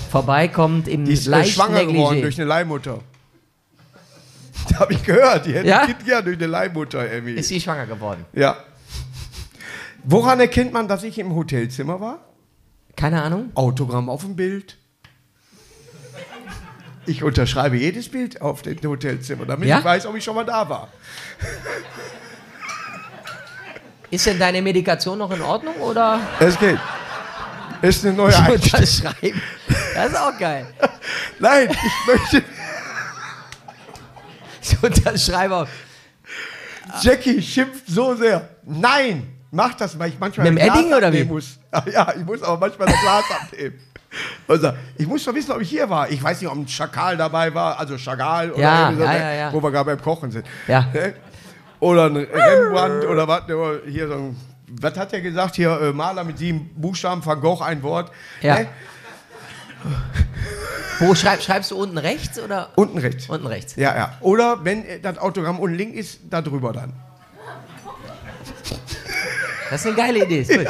[0.10, 2.22] vorbeikommt im die ist äh, schwanger geworden Negligé.
[2.22, 3.00] durch eine Leihmutter.
[4.72, 5.46] Da habe ich gehört.
[5.46, 5.82] Die hätte Ja?
[5.82, 7.34] ein Kind gern durch eine Leihmutter, Emmy.
[7.34, 8.26] Ist sie schwanger geworden?
[8.34, 8.58] Ja.
[10.10, 12.20] Woran erkennt man, dass ich im Hotelzimmer war?
[12.96, 13.52] Keine Ahnung.
[13.56, 14.78] Autogramm auf dem Bild.
[17.06, 19.80] Ich unterschreibe jedes Bild auf dem Hotelzimmer, damit Ja?
[19.80, 20.88] ich weiß, ob ich schon mal da war.
[24.10, 26.80] Ist denn deine Medikation noch in Ordnung oder Es geht.
[27.82, 28.62] Ist eine neue Einstellung.
[28.62, 29.42] unterschreiben?
[29.94, 30.68] Das ist auch geil.
[31.40, 32.44] Nein, ich möchte.
[34.62, 35.68] Ich unterschreibe auch.
[37.02, 38.50] Jackie schimpft so sehr.
[38.64, 41.24] Nein, mach das, weil ich manchmal Mit dem Edding oder wie?
[41.24, 41.60] Muss.
[41.92, 43.76] Ja, ich muss aber manchmal das Glas abnehmen.
[44.48, 46.10] Also, ich muss doch wissen, ob ich hier war.
[46.10, 49.20] Ich weiß nicht, ob ein Schakal dabei war, also Chagall oder Ja, so, ja, ne?
[49.20, 49.54] ja, ja.
[49.54, 50.46] wo wir gerade beim Kochen sind.
[50.66, 50.88] Ja.
[51.82, 53.44] Oder ein Rembrandt oder was,
[53.86, 54.38] hier so ein,
[54.82, 55.58] was hat er gesagt?
[55.58, 58.10] Hier, äh, Maler mit sieben Buchstaben, Van Gogh, ein Wort.
[58.42, 58.60] Ja.
[61.00, 63.30] Wo schreib, schreibst du unten rechts oder Unten rechts.
[63.30, 63.76] unten rechts?
[63.76, 64.18] Ja, ja.
[64.22, 66.94] Oder wenn das Autogramm unten links ist, da drüber dann.
[69.70, 70.44] Das ist eine geile Idee.
[70.58, 70.68] Gut.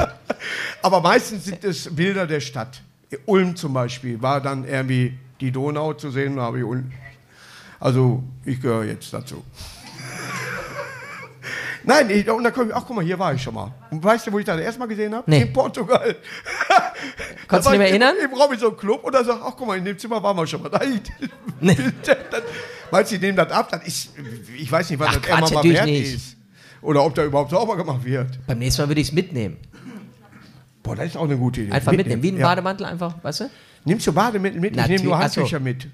[0.82, 2.82] Aber meistens sind es Bilder der Stadt.
[3.26, 6.92] Ulm zum Beispiel war dann irgendwie die Donau zu sehen, da habe ich Ulm.
[7.80, 9.44] Also ich gehöre jetzt dazu.
[11.84, 13.72] Nein, ich, und dann komme ich, ach guck mal, hier war ich schon mal.
[13.92, 15.30] Und weißt du, wo ich das erstmal gesehen habe?
[15.30, 15.44] Nee.
[15.44, 16.16] In Portugal.
[17.48, 18.16] Konntest Da du dich erinnern?
[18.22, 20.46] Im, im Robinson Club und da sagt, ach guck mal, in dem Zimmer waren wir
[20.48, 20.70] schon mal.
[20.70, 20.82] Da,
[21.62, 21.78] Nee.
[22.04, 22.18] dann,
[22.92, 23.70] meinst du, die nehmen das ab?
[23.72, 24.10] Das ist,
[24.58, 26.14] ich weiß nicht, was Ach, das Quatsch, immer mal wert nicht.
[26.16, 26.36] ist.
[26.82, 28.46] Oder ob da überhaupt sauber gemacht wird.
[28.48, 29.58] Beim nächsten Mal würde ich es mitnehmen.
[30.84, 31.72] Boah, das ist auch eine gute Idee.
[31.72, 32.22] Einfach mitnehmen.
[32.24, 32.48] Wie ein Ja.
[32.48, 33.50] Bademantel einfach, weißt du?
[33.86, 34.76] Nimmst du Bademittel mit?
[34.78, 35.42] Ich nehme nur ach so.
[35.42, 35.88] Handtücher mit.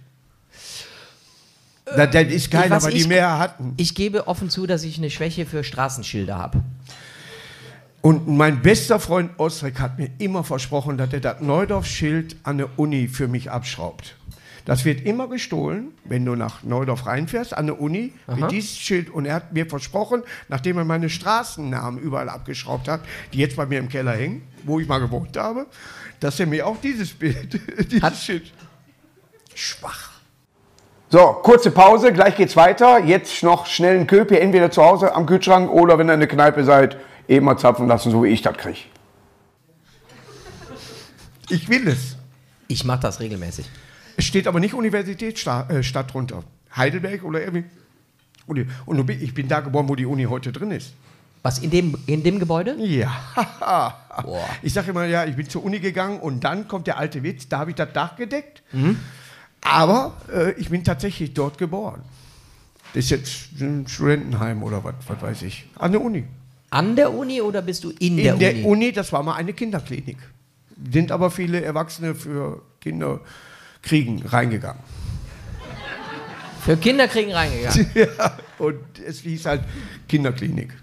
[1.85, 3.73] Das, das ist keiner, was weil die ich- mehr hatten.
[3.77, 6.63] Ich gebe offen zu, dass ich eine Schwäche für Straßenschilder habe.
[8.01, 12.67] Und mein bester Freund Ostrek hat mir immer versprochen, dass er das Neudorf-Schild an der
[12.77, 14.15] Uni für mich abschraubt.
[14.65, 19.09] Das wird immer gestohlen, wenn du nach Neudorf reinfährst, an der Uni, mit dieses Schild.
[19.09, 23.01] Und er hat mir versprochen, nachdem er meine Straßennamen überall abgeschraubt hat,
[23.33, 25.65] die jetzt bei mir im Keller hängen, wo ich mal gewohnt habe,
[26.21, 27.59] dass er mir auch dieses Bild,
[27.91, 28.51] dieses Hat- Schild.
[29.53, 30.11] Schwach.
[31.09, 32.97] So, kurze Pause, gleich geht's weiter.
[33.03, 36.29] Jetzt noch schnell einen Köpi, entweder zu Hause am Kühlschrank oder wenn ihr in der
[36.29, 36.97] Kneipe seid,
[37.27, 38.79] eben mal zapfen lassen, so wie ich das kriege.
[41.49, 42.15] Ich will es.
[42.67, 43.69] Ich mache das regelmäßig.
[44.17, 46.43] Es steht aber nicht Universitätsstadt äh, Stadt drunter.
[46.75, 47.65] Heidelberg oder irgendwie.
[48.45, 48.65] Uni.
[48.85, 50.93] Und ich bin da geboren, wo die Uni heute drin ist.
[51.43, 52.75] Was, in dem, in dem Gebäude?
[52.79, 53.99] Ja.
[54.61, 57.49] Ich sage immer, ja, ich bin zur Uni gegangen und dann kommt der alte Witz,
[57.49, 58.61] da habe ich das Dach gedeckt.
[59.61, 62.03] Aber äh, ich bin tatsächlich dort geboren.
[62.93, 65.65] Das ist jetzt ein Studentenheim oder was, was weiß ich.
[65.79, 66.25] An der Uni.
[66.69, 68.63] An der Uni oder bist du in, In der, der Uni?
[68.65, 70.17] Uni, das war mal eine Kinderklinik.
[70.91, 73.19] Sind aber viele Erwachsene für Kinder
[73.83, 74.81] kriegen reingegangen.
[76.61, 77.91] Für Kinder kriegen reingegangen.
[77.93, 79.61] ja, und es hieß halt
[80.07, 80.73] Kinderklinik.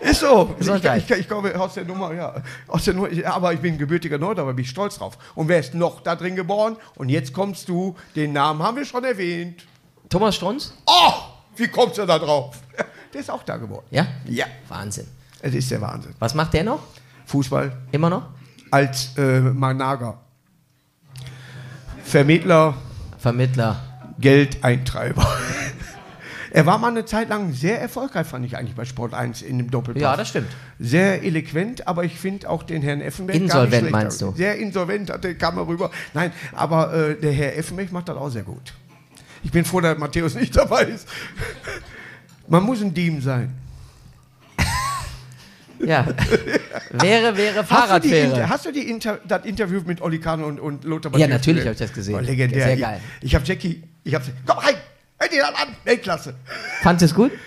[0.00, 0.50] Ist so.
[0.52, 1.04] Ich, Gesundheit.
[1.10, 2.34] ich, ich komme aus der Nummer, ja.
[2.68, 5.16] Aus der Nummer, ich- aber ich bin gebürtiger Neudorfer, bin ich stolz drauf.
[5.34, 6.76] Und wer ist noch da drin geboren?
[6.96, 9.64] Und jetzt kommst du, den Namen haben wir schon erwähnt.
[10.08, 10.74] Thomas Strunz?
[10.86, 11.12] Oh,
[11.56, 12.56] wie kommst du da drauf?
[13.14, 13.84] Der ist auch da geboren.
[13.90, 14.06] Ja?
[14.26, 14.46] Ja.
[14.68, 15.06] Wahnsinn.
[15.40, 16.14] Es ist der Wahnsinn.
[16.18, 16.80] Was macht der noch?
[17.26, 18.28] Fußball Immer noch?
[18.70, 20.18] als äh, Manager.
[22.04, 22.74] Vermittler,
[23.18, 23.80] Vermittler.
[24.20, 25.26] Geldeintreiber.
[26.50, 29.58] er war mal eine Zeit lang sehr erfolgreich, fand ich eigentlich bei Sport 1 in
[29.58, 30.02] dem Doppelpass.
[30.02, 30.48] Ja, das stimmt.
[30.78, 33.92] Sehr eloquent, aber ich finde auch den Herrn Effenberg Insolvent gar nicht schlecht.
[33.92, 34.32] meinst du?
[34.36, 35.90] Sehr insolvent, hat der kam er rüber.
[36.14, 38.74] Nein, aber äh, der Herr Effenberg macht das auch sehr gut.
[39.44, 41.08] Ich bin froh, dass Matthäus nicht dabei ist.
[42.48, 43.61] Man muss ein Diem sein.
[45.84, 46.06] Ja.
[46.90, 48.26] wäre, wäre Hast du, die, Fahrradfähre.
[48.28, 51.30] Inter- hast du die Inter das Interview mit Olli Kahn und, und Lothar Ja, Matthäus
[51.30, 51.68] natürlich gesehen?
[51.68, 52.14] hab ich das gesehen.
[52.14, 52.64] Oh, legendär.
[52.66, 53.00] Sehr geil.
[53.20, 54.74] Ich, ich habe Jackie, ich habe komm rein,
[55.18, 56.34] hör dir das an, Weltklasse.
[56.82, 57.38] Fandest du es gut?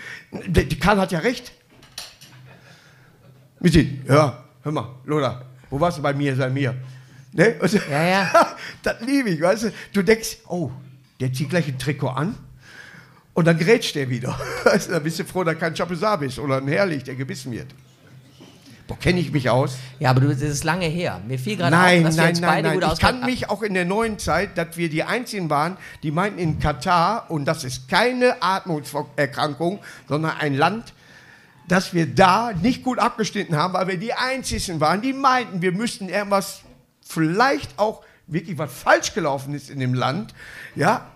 [0.47, 1.51] Die, die Kahn hat ja recht.
[3.59, 6.75] Michi, ja, hör mal, Lothar, wo warst du bei mir, sei mir?
[7.33, 7.55] Ne?
[7.59, 8.55] Und- Ja, ja.
[8.83, 9.71] das liebe ich, weißt du.
[9.93, 10.71] Du denkst, oh,
[11.19, 12.35] der zieht gleich ein Trikot an
[13.33, 14.37] und dann grätscht der wieder.
[14.89, 17.67] Dann bist du froh, dass kein Chapeau bist oder ein Herrlich, der gebissen wird.
[18.87, 19.77] Boah, kenne ich mich aus?
[19.99, 21.19] Ja, aber du, das ist lange her.
[21.27, 22.79] Mir fiel gerade auf, Nein, dass wir nein, uns nein, beide nein.
[22.79, 26.11] gut Ich kann mich auch in der neuen Zeit, dass wir die Einzigen waren, die
[26.11, 30.93] meinten in Katar, und das ist keine Atmungserkrankung, sondern ein Land,
[31.67, 35.71] dass wir da nicht gut abgeschnitten haben, weil wir die Einzigen waren, die meinten, wir
[35.71, 36.61] müssten irgendwas,
[37.01, 40.35] vielleicht auch wirklich was falsch gelaufen ist in dem Land,
[40.75, 41.07] ja,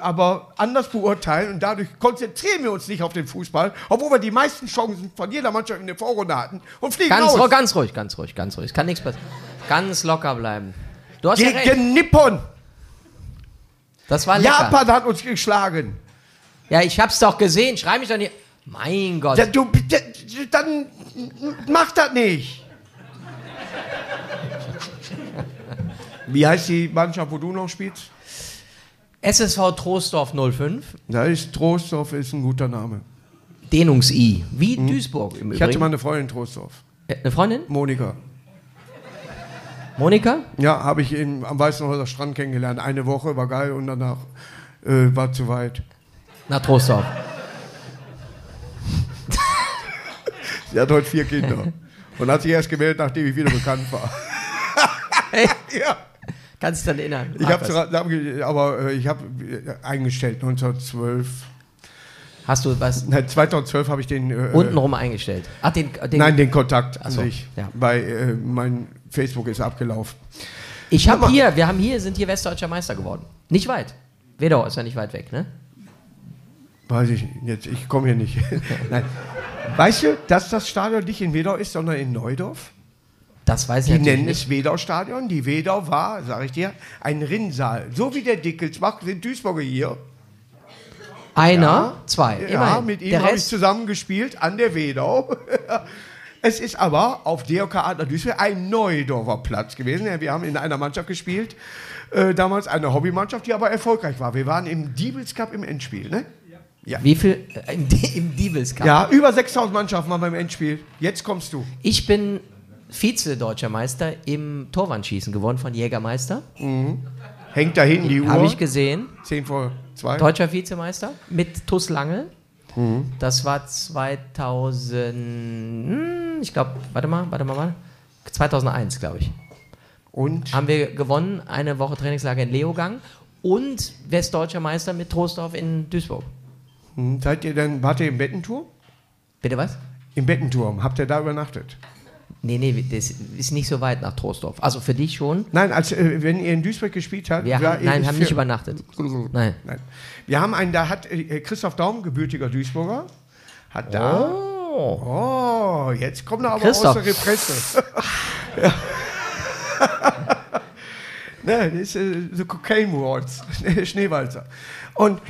[0.00, 4.30] aber anders beurteilen und dadurch konzentrieren wir uns nicht auf den Fußball, obwohl wir die
[4.30, 7.40] meisten Chancen von jeder Mannschaft in der Vorrunde hatten und fliegen Ganz, raus.
[7.40, 8.66] ru- ganz ruhig, ganz ruhig, ganz ruhig.
[8.66, 9.26] Es kann nichts passieren.
[9.68, 10.72] Ganz locker bleiben.
[11.20, 11.50] Du hast ja.
[11.50, 12.38] Gegen Nippon.
[14.08, 14.50] Das war lecker.
[14.60, 15.96] Japan hat uns geschlagen.
[16.70, 17.76] Ja, ich hab's doch gesehen.
[17.76, 18.32] Schrei mich doch nicht.
[18.64, 19.36] Mein Gott.
[19.38, 19.70] Ja, du,
[20.50, 20.86] dann
[21.68, 22.64] mach das nicht.
[26.28, 28.10] Wie heißt die Mannschaft, wo du noch spielst?
[29.22, 30.84] SSV Troisdorf 05.
[31.08, 33.00] Da ist Trostorf, ist ein guter Name.
[33.72, 34.44] Dehnungs-I.
[34.52, 35.52] Wie Duisburg im Mhm.
[35.54, 35.80] Ich hatte Übrigen.
[35.80, 36.84] mal eine Freundin in Trostorf.
[37.08, 37.60] Äh, Eine Freundin?
[37.68, 38.14] Monika.
[39.98, 40.40] Monika?
[40.58, 42.78] Ja, habe ich in, am Weißenhäuser Strand kennengelernt.
[42.78, 44.18] Eine Woche, war geil und danach
[44.84, 45.82] äh, war zu weit.
[46.48, 47.04] Nach Troisdorf.
[50.72, 51.72] Sie hat heute vier Kinder.
[52.18, 54.08] und hat sich erst gewählt, nachdem ich wieder bekannt war.
[55.32, 55.48] Hey,
[55.80, 55.96] ja.
[56.60, 57.36] Kannst du dich dann erinnern?
[57.38, 59.20] Ich habe aber äh, ich habe
[59.82, 61.26] eingestellt 1912.
[62.46, 65.48] Hast du was Nein, 2012 habe ich den äh, untenrum eingestellt?
[65.62, 67.48] Ach, den, den Nein, den Kontakt an so, sich.
[67.56, 67.68] ja.
[67.74, 70.16] Weil äh, mein Facebook ist abgelaufen.
[70.88, 73.24] Ich habe hier, wir haben hier, sind hier Westdeutscher Meister geworden.
[73.48, 73.94] Nicht weit.
[74.38, 75.46] Wedau ist ja nicht weit weg, ne?
[76.88, 78.38] Weiß ich jetzt, ich komme hier nicht.
[78.90, 79.04] Nein.
[79.76, 82.70] Weißt du, dass das Stadion nicht in Wedau ist, sondern in Neudorf?
[83.46, 84.42] Das weiß ich Die nennen nicht.
[84.42, 85.28] es Wedau-Stadion.
[85.28, 87.86] Die Wedau war, sage ich dir, ein Rinnsal.
[87.94, 89.96] So wie der Dickelsbach sind Duisburger hier.
[91.34, 92.86] Einer, zwei, Ja, immerhin.
[92.86, 95.36] mit ihm habe ich zusammen gespielt an der Wedau.
[96.42, 100.06] es ist aber auf DOK Adler Duisburg ein Neudorfer Platz gewesen.
[100.06, 101.54] Ja, Wir haben in einer Mannschaft gespielt,
[102.10, 104.34] äh, damals eine Hobbymannschaft, die aber erfolgreich war.
[104.34, 106.08] Wir waren im Diebels Cup im Endspiel.
[106.10, 106.24] Ne?
[107.02, 108.86] wie viel äh, im, im Diebels Cup?
[108.86, 110.80] Ja, über 6000 Mannschaften waren beim Endspiel.
[110.98, 111.64] Jetzt kommst du.
[111.82, 112.40] Ich bin
[112.88, 116.42] Vize-Deutscher Meister im Torwandschießen geworden von Jägermeister.
[117.52, 118.28] Hängt da hinten die Uhr.
[118.28, 119.06] Habe ich gesehen.
[119.24, 120.18] 10 vor 2.
[120.18, 122.26] Deutscher Vizemeister mit TuS Lange.
[123.18, 127.74] Das war 2000, hm, ich glaube, warte mal, warte mal, warte.
[128.30, 129.30] 2001, glaube ich.
[130.12, 133.00] Und Haben wir gewonnen, eine Woche Trainingslager in Leogang
[133.42, 136.24] und Westdeutscher Meister mit Trostorf in Duisburg.
[136.96, 138.66] hm, seid ihr denn, wart ihr im Bettenturm?
[139.40, 139.78] Bitte was?
[140.14, 140.82] Im Bettenturm.
[140.82, 141.78] Habt ihr da übernachtet?
[142.46, 144.56] Nee, nee, das ist nicht so weit nach Trostorf.
[144.60, 145.46] Also für dich schon.
[145.52, 147.44] Nein, als, äh, wenn ihr in Duisburg gespielt habt.
[147.44, 148.84] Wir haben, nein, haben nicht übernachtet.
[149.32, 149.54] Nein.
[149.64, 149.80] Nein.
[150.26, 153.06] Wir haben einen, da hat äh, Christoph Daum, gebürtiger Duisburger,
[153.70, 154.30] hat da.
[154.30, 154.56] Oh.
[154.78, 156.96] Oh, jetzt kommt er aber Christoph.
[156.96, 157.84] aus der Represse.
[158.62, 158.74] ja.
[161.42, 163.42] ne, das ist äh, The Cocaine Wars,
[163.84, 164.44] Schneewalzer.
[164.94, 165.20] Und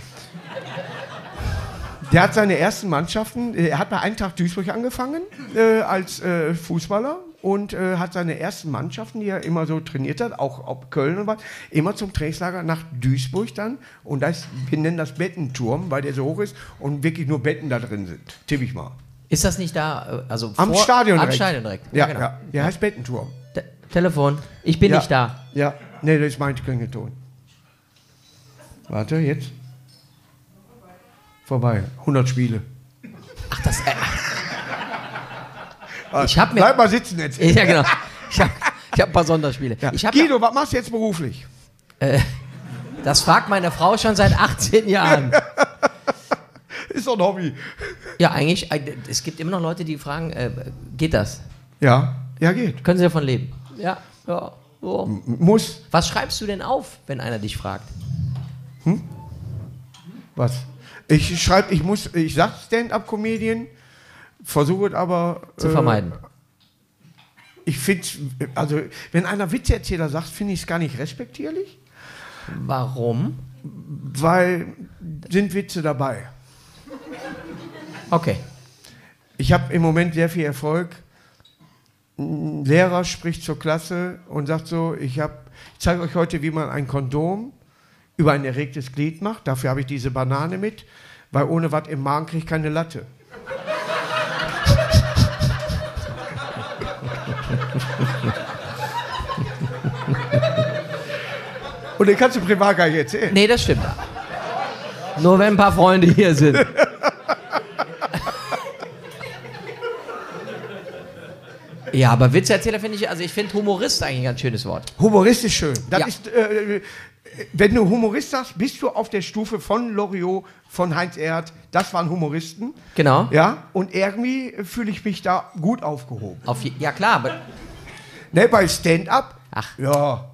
[2.12, 5.22] der hat seine ersten Mannschaften, er hat bei Eintracht Duisburg angefangen
[5.54, 10.20] äh, als äh, Fußballer und äh, hat seine ersten Mannschaften, die er immer so trainiert
[10.20, 11.38] hat, auch ob Köln und was,
[11.70, 13.78] immer zum Trainingslager nach Duisburg dann.
[14.02, 17.68] Und das, wir nennen das Bettenturm, weil der so hoch ist und wirklich nur Betten
[17.68, 18.20] da drin sind.
[18.46, 18.92] Tipp ich mal.
[19.28, 21.36] Ist das nicht da, äh, also Am vor, Stadion Am direkt.
[21.36, 21.94] Stadion direkt.
[21.94, 22.20] Ja, genau.
[22.20, 22.40] ja.
[22.52, 23.28] Der heißt Bettenturm.
[23.54, 24.38] Te Telefon.
[24.62, 24.98] Ich bin ja.
[24.98, 25.44] nicht da.
[25.54, 27.12] Ja, nee, das ist mein Klingelton.
[28.88, 29.50] Warte, jetzt.
[31.46, 31.82] Vorbei.
[32.00, 32.60] 100 Spiele.
[33.50, 33.78] Ach, das.
[33.80, 33.92] Äh,
[36.24, 36.60] ich habe mir.
[36.60, 37.40] Bleib mal sitzen jetzt.
[37.40, 37.84] Ja, genau.
[38.28, 38.50] Ich habe
[38.98, 39.76] hab ein paar Sonderspiele.
[39.80, 39.92] Ja.
[39.92, 41.46] Hab Guido, was machst du jetzt beruflich?
[43.04, 45.30] das fragt meine Frau schon seit 18 Jahren.
[46.90, 47.54] Ist doch ein Hobby.
[48.18, 50.50] Ja, eigentlich, äh, es gibt immer noch Leute, die fragen, äh,
[50.96, 51.42] geht das?
[51.78, 52.82] Ja, ja, geht.
[52.82, 53.52] Können sie davon leben?
[53.76, 54.50] Ja, ja.
[54.80, 55.22] So.
[55.24, 55.82] Muss.
[55.92, 57.88] Was schreibst du denn auf, wenn einer dich fragt?
[60.34, 60.64] Was?
[61.08, 63.66] Ich schreibe, ich muss, ich sag Stand-up-Comedian,
[64.42, 65.42] versuche es aber.
[65.56, 66.12] Zu äh, vermeiden.
[67.64, 68.06] Ich finde,
[68.54, 68.80] also,
[69.12, 71.78] wenn einer Witzeerzähler sagt, finde ich es gar nicht respektierlich,
[72.60, 73.38] Warum?
[73.62, 74.68] weil
[75.30, 76.28] sind Witze dabei.
[78.10, 78.36] Okay.
[79.36, 80.90] Ich habe im Moment sehr viel Erfolg.
[82.18, 86.50] Ein Lehrer spricht zur Klasse und sagt so, ich, hab- ich zeige euch heute, wie
[86.52, 87.52] man ein Kondom
[88.16, 89.46] über ein erregtes Glied macht.
[89.46, 90.84] Dafür habe ich diese Banane mit,
[91.32, 93.06] weil ohne was im Magen kriege ich keine Latte.
[101.98, 103.32] Und den kannst du privat gar nicht erzählen.
[103.32, 103.82] Nee, das stimmt.
[105.20, 106.58] Nur wenn ein paar Freunde hier sind.
[111.92, 114.84] Ja, aber Witzeerzähler finde ich, also ich finde Humorist eigentlich ein ganz schönes Wort.
[114.98, 115.72] Humorist ist schön.
[115.88, 116.06] Das Ja.
[116.06, 116.80] ist, äh,
[117.52, 121.52] wenn du Humorist sagst, bist du auf der Stufe von Loriot, von Heinz Erd.
[121.70, 122.74] Das waren Humoristen.
[122.94, 123.28] Genau.
[123.30, 126.40] Ja, und irgendwie fühle ich mich da gut aufgehoben.
[126.46, 127.40] Auf, je- ja, klar, aber
[128.32, 129.38] Ne, bei Stand-up?
[129.50, 129.78] Ach.
[129.78, 130.24] Ja,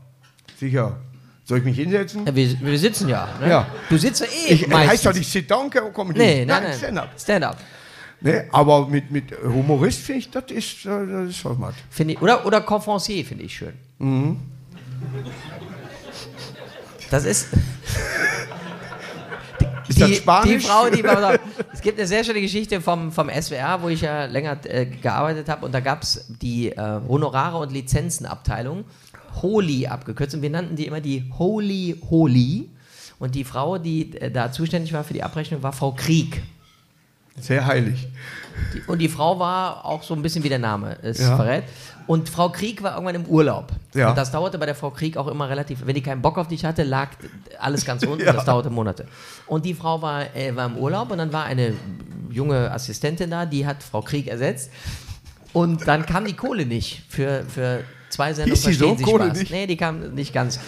[0.59, 0.97] sicher.
[1.45, 2.25] Soll ich mich hinsetzen?
[2.27, 3.29] Ja, wir, wir sitzen ja.
[3.41, 3.49] Ne?
[3.49, 3.67] Ja.
[3.88, 4.91] Du sitzt ja eh Ich, meistens.
[4.93, 6.19] heißt doch nicht Sit-Down-Comedy.
[6.19, 6.73] Nee, nein, nein.
[6.79, 7.11] Stand-up.
[7.19, 7.59] Stand-up.
[8.21, 11.75] Ne, aber mit, mit Humorist finde ich, das ist, äh, das ist was.
[11.99, 13.75] Ich, oder, oder Conferencier finde ich schön.
[13.99, 14.38] Mhm.
[17.12, 17.48] Das ist.
[19.88, 20.62] Ist das Spanisch?
[20.62, 21.38] Die Frau, die war
[21.70, 25.51] Es gibt eine sehr schöne Geschichte vom, vom SWR, wo ich ja länger äh, gearbeitet
[25.51, 25.66] habe.
[25.66, 28.85] Und da gab es die äh, Honorare- und Lizenzenabteilung,
[29.42, 30.35] Holy abgekürzt.
[30.35, 32.70] Und wir nannten die immer die Holy Holy.
[33.18, 36.42] Und die Frau, die äh, da zuständig war für die Abrechnung, war Frau Krieg.
[37.40, 38.09] Sehr heilig.
[38.75, 41.37] Die, und die Frau war auch so ein bisschen wie der Name es Ja.
[41.37, 41.64] verrät.
[42.07, 43.73] Und Frau Krieg war irgendwann im Urlaub.
[43.95, 44.11] Ja.
[44.11, 45.87] Und das dauerte bei der Frau Krieg auch immer relativ.
[45.87, 47.11] Wenn die keinen Bock auf dich hatte, lag
[47.59, 48.23] alles ganz unten.
[48.27, 48.33] Ja.
[48.33, 49.07] Das dauerte Monate.
[49.47, 51.75] Und die Frau war, äh, war im Urlaub und dann war eine
[52.31, 54.71] junge Assistentin da, die hat Frau Krieg ersetzt.
[55.53, 58.55] Und dann kam die Kohle nicht für, für zwei Sendungen.
[58.55, 58.68] Die so?
[58.87, 59.38] Verstehen Sie Kohle Spaß.
[59.38, 59.51] nicht?
[59.53, 60.59] Nee, die kam nicht ganz.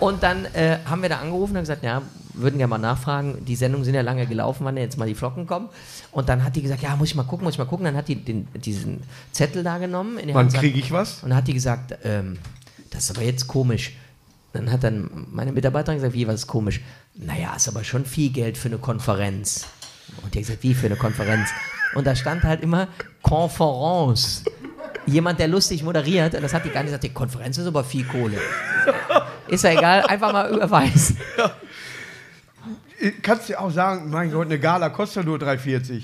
[0.00, 2.02] Und dann äh, haben wir da angerufen und gesagt, ja,
[2.40, 5.46] würden gerne mal nachfragen, die Sendungen sind ja lange gelaufen, wann jetzt mal die Flocken
[5.46, 5.68] kommen.
[6.12, 7.84] Und dann hat die gesagt, ja, muss ich mal gucken, muss ich mal gucken.
[7.84, 10.18] Dann hat die den, diesen Zettel da genommen.
[10.32, 11.22] Wann kriege ich was?
[11.22, 12.38] Und dann hat die gesagt, ähm,
[12.90, 13.92] das ist aber jetzt komisch.
[14.52, 16.80] Dann hat dann meine Mitarbeiterin gesagt, wie, was ist komisch?
[17.14, 19.66] Naja, ist aber schon viel Geld für eine Konferenz.
[20.22, 21.50] Und die hat gesagt, wie für eine Konferenz?
[21.94, 22.88] Und da stand halt immer
[23.22, 24.44] Konferenz.
[25.06, 27.82] Jemand, der lustig moderiert, und das hat die gar nicht gesagt, die Konferenz ist aber
[27.82, 28.38] viel Kohle.
[29.48, 31.16] Ist ja egal, einfach mal überweisen.
[31.38, 31.48] Äh,
[33.22, 36.02] Kannst du auch sagen, mein Gott, eine Gala kostet nur 3,40.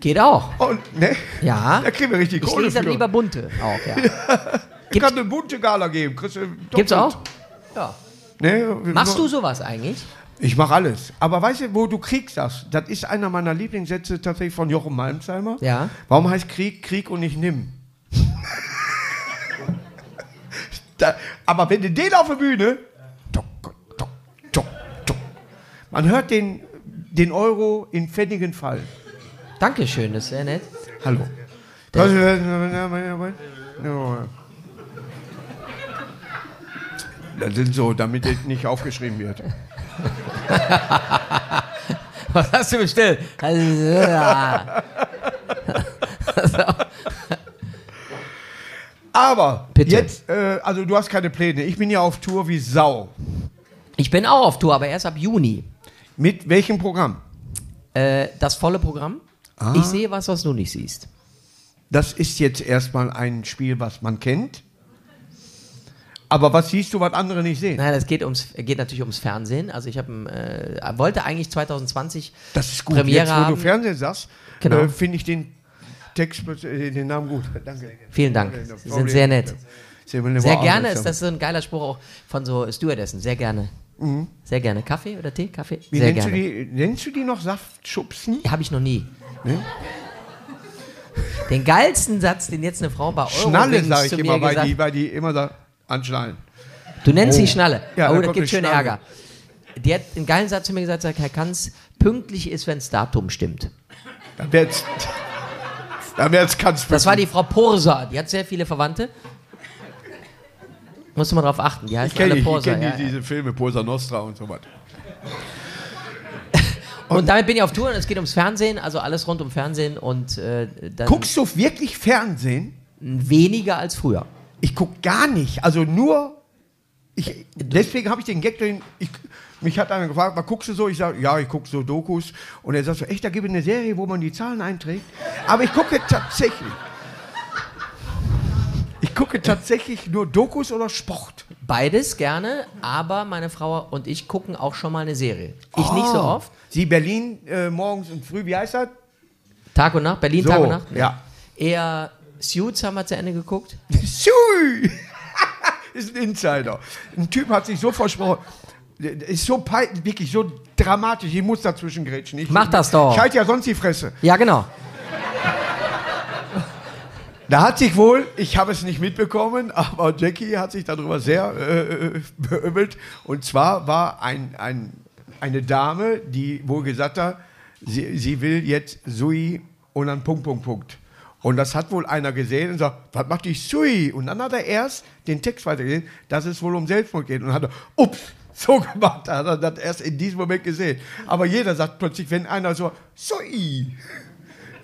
[0.00, 0.58] Geht auch.
[0.58, 1.16] Und, ne?
[1.42, 1.80] Ja.
[1.82, 2.90] Da kriegen wir richtig Ich Kohle lese dann für.
[2.90, 4.60] lieber bunte auch, ja.
[4.90, 6.14] Ich kann eine bunte Gala geben.
[6.16, 7.18] Kriegst du Gibt's auch?
[7.74, 7.94] Ja.
[8.40, 8.76] Ne?
[8.94, 10.02] Machst du sowas eigentlich?
[10.38, 11.12] Ich mache alles.
[11.18, 12.66] Aber weißt du, wo du Krieg sagst?
[12.70, 15.56] Das ist einer meiner Lieblingssätze tatsächlich von Jochen Malmsheimer.
[15.60, 15.88] Ja.
[16.08, 17.72] Warum heißt Krieg Krieg und nicht Nimm?
[20.98, 21.14] da,
[21.46, 22.78] aber wenn du den auf der Bühne.
[25.90, 28.86] Man hört den, den Euro in Pfennigen fallen.
[29.58, 30.62] Dankeschön, das ist sehr nett.
[31.04, 31.20] Hallo.
[37.38, 39.42] Das sind so, damit es nicht aufgeschrieben wird.
[42.32, 43.20] Was hast du bestellt?
[49.12, 49.90] Aber Bitte.
[49.90, 51.62] jetzt, äh, also du hast keine Pläne.
[51.62, 53.08] Ich bin ja auf Tour wie Sau.
[53.96, 55.64] Ich bin auch auf Tour, aber erst ab Juni.
[56.16, 57.18] Mit welchem Programm?
[57.94, 59.20] Äh, das volle Programm.
[59.56, 59.74] Ah.
[59.76, 61.08] Ich sehe was, was du nicht siehst.
[61.90, 64.62] Das ist jetzt erstmal ein Spiel, was man kennt.
[66.28, 67.76] Aber was siehst du, was andere nicht sehen?
[67.76, 69.70] Nein, es geht, ums, geht natürlich ums Fernsehen.
[69.70, 72.96] Also ich hab, ein, äh, wollte eigentlich 2020 Das ist gut.
[72.96, 73.54] Premiere jetzt, wo haben.
[73.54, 74.28] du Fernsehen sagst,
[74.60, 74.78] Genau.
[74.78, 75.54] äh, finde ich den
[76.16, 77.44] Text, äh, den Namen gut.
[77.64, 77.92] Danke.
[78.10, 78.54] Vielen Dank.
[78.82, 79.54] Sie sind sehr nett.
[80.04, 83.20] Sehr gerne ist das so ein geiler Spruch auch von so Stewardessen.
[83.20, 83.68] Sehr gerne.
[84.44, 84.82] Sehr gerne.
[84.82, 85.48] Kaffee oder Tee?
[85.48, 85.80] Kaffee?
[85.90, 86.42] Wie Sehr nennst, gerne.
[86.42, 88.40] du die, nennst du die noch Saftschubsen?
[88.48, 89.06] Habe ich noch nie.
[91.50, 94.64] Den geilsten Satz, den jetzt eine Frau bei Eurowings Schnalle, sage ich zu immer, weil
[94.66, 95.50] die, weil die immer da
[95.88, 96.36] anschnallen.
[97.04, 97.40] Du nennst Oh.
[97.40, 97.82] sie Schnalle.
[97.96, 98.74] Ja, oh, da das gibt schön Schnalle.
[98.74, 98.98] Ärger.
[99.76, 102.90] Die hat einen geilen Satz zu mir gesagt, sagt, Herr Kanz, pünktlich ist, wenn das
[102.90, 103.70] Datum stimmt.
[104.36, 104.84] Dann wird's,
[106.16, 108.06] dann wird's ganz Das war die Frau Porsa.
[108.06, 109.08] Die hat sehr viele Verwandte.
[111.16, 111.86] Musst du mal drauf achten.
[111.86, 112.72] Die Ich heißen kenne alle ich Porsa.
[112.72, 113.08] kenn ja, die, ja.
[113.08, 114.60] diese Filme, Posa Nostra und so was.
[117.08, 119.48] Und damit bin ich auf Tour und es geht ums Fernsehen, also alles rund um
[119.48, 122.74] Fernsehen und äh, dann Guckst du wirklich Fernsehen?
[122.98, 124.26] weniger als früher.
[124.60, 125.62] Ich guck gar nicht.
[125.62, 126.42] Also nur.
[127.14, 129.08] Ich, deswegen habe ich den Gag, den ich,
[129.60, 130.88] mich hat einer gefragt, was guckst du so?
[130.88, 132.32] Ich sage, ja, ich gucke so Dokus.
[132.64, 135.04] Und er sagt so, echt, da gibt es eine Serie, wo man die Zahlen einträgt.
[135.46, 136.72] Aber ich gucke tatsächlich.
[139.16, 141.46] Ich gucke tatsächlich nur Dokus oder Sport.
[141.66, 145.54] Beides gerne, aber meine Frau und ich gucken auch schon mal eine Serie.
[145.74, 146.52] Ich nicht so oft.
[146.68, 148.88] Sie Berlin äh, morgens und früh, wie heißt das?
[149.72, 150.86] Tag und Nacht, Berlin So, Tag und Nacht.
[150.94, 151.22] ja.
[151.56, 152.10] Eher
[152.40, 153.78] Suits haben wir zu Ende geguckt.
[154.04, 154.90] Sui!
[155.94, 156.78] ist ein Insider.
[157.16, 158.44] Ein Typ hat sich so versprochen.
[158.98, 159.64] Ist so
[160.04, 161.32] wirklich so dramatisch.
[161.32, 162.38] Ich muss dazwischen grätschen.
[162.38, 163.14] Ich, Mach das doch.
[163.14, 164.12] Ich halte ja sonst die Fresse.
[164.20, 164.66] Ja, genau.
[167.48, 171.54] Da hat sich wohl, ich habe es nicht mitbekommen, aber Jackie hat sich darüber sehr
[171.56, 172.98] äh, beömmelt.
[173.24, 174.92] Und zwar war ein, ein,
[175.40, 177.38] eine Dame, die wohl gesagt hat,
[177.80, 179.60] sie, sie will jetzt Sui
[179.92, 180.98] und dann Punkt, Punkt, Punkt.
[181.40, 184.10] Und das hat wohl einer gesehen und sagt, was macht die Sui?
[184.10, 187.42] Und dann hat er erst den Text weitergesehen, dass es wohl um Selbstmord geht.
[187.42, 188.18] Und hat er, ups,
[188.52, 189.28] so gemacht.
[189.28, 190.98] Da hat er das erst in diesem Moment gesehen.
[191.28, 193.94] Aber jeder sagt plötzlich, wenn einer so, Sui,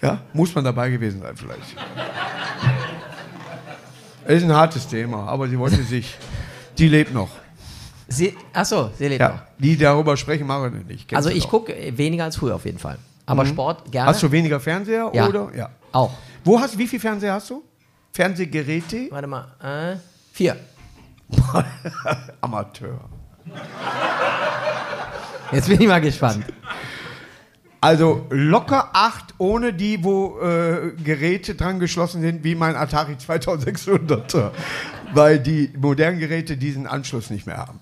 [0.03, 1.77] ja, muss man dabei gewesen sein vielleicht.
[4.25, 6.17] Es ist ein hartes Thema, aber sie wollte sich.
[6.79, 7.29] Die lebt noch.
[8.09, 9.31] Sie, achso, sie lebt noch.
[9.31, 11.09] Ja, die darüber sprechen, machen wir nicht.
[11.09, 12.99] Kennst Also ich gucke weniger als früher auf jeden Fall.
[13.27, 14.09] Aber Sport gerne.
[14.11, 15.29] Hast du weniger Fernseher Ja.
[15.29, 15.51] oder?
[15.57, 15.71] Ja.
[15.93, 16.13] auch.
[16.45, 17.63] Wo hast wie viel Fernseher hast du?
[18.13, 19.09] Fernsehgeräte?
[19.11, 19.47] Warte mal.
[19.63, 19.97] Äh,
[20.33, 20.57] vier.
[22.41, 23.01] Amateur.
[25.53, 26.45] Jetzt bin ich mal gespannt.
[27.83, 34.53] Also locker acht, ohne die, wo äh, Geräte dran geschlossen sind, wie mein Atari 2600er.
[35.15, 37.81] Weil die modernen Geräte diesen Anschluss nicht mehr haben.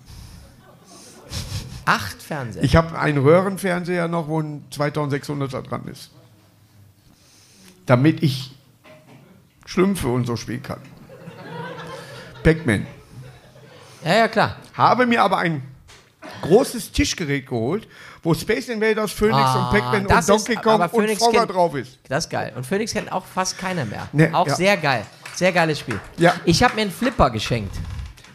[1.85, 2.63] Acht Fernseher.
[2.63, 6.09] Ich habe einen Röhrenfernseher noch, wo ein 2600er dran ist.
[7.85, 8.55] Damit ich
[9.67, 10.81] Schlümpfe und so spielen kann.
[12.41, 12.87] Pac-Man.
[14.03, 14.55] Ja, ja, klar.
[14.73, 15.61] Habe mir aber ein
[16.41, 17.87] großes Tischgerät geholt,
[18.23, 21.99] wo Space Invaders, Phoenix Ah, und Pac-Man und Donkey ist- Kong und Frogger drauf ist.
[22.07, 22.53] Das ist geil.
[22.55, 24.07] Und Phoenix kennt auch fast keiner mehr.
[24.11, 24.55] Nee, auch ja.
[24.55, 25.05] sehr geil.
[25.35, 25.99] Sehr geiles Spiel.
[26.17, 26.33] Ja.
[26.45, 27.75] Ich habe mir einen Flipper geschenkt.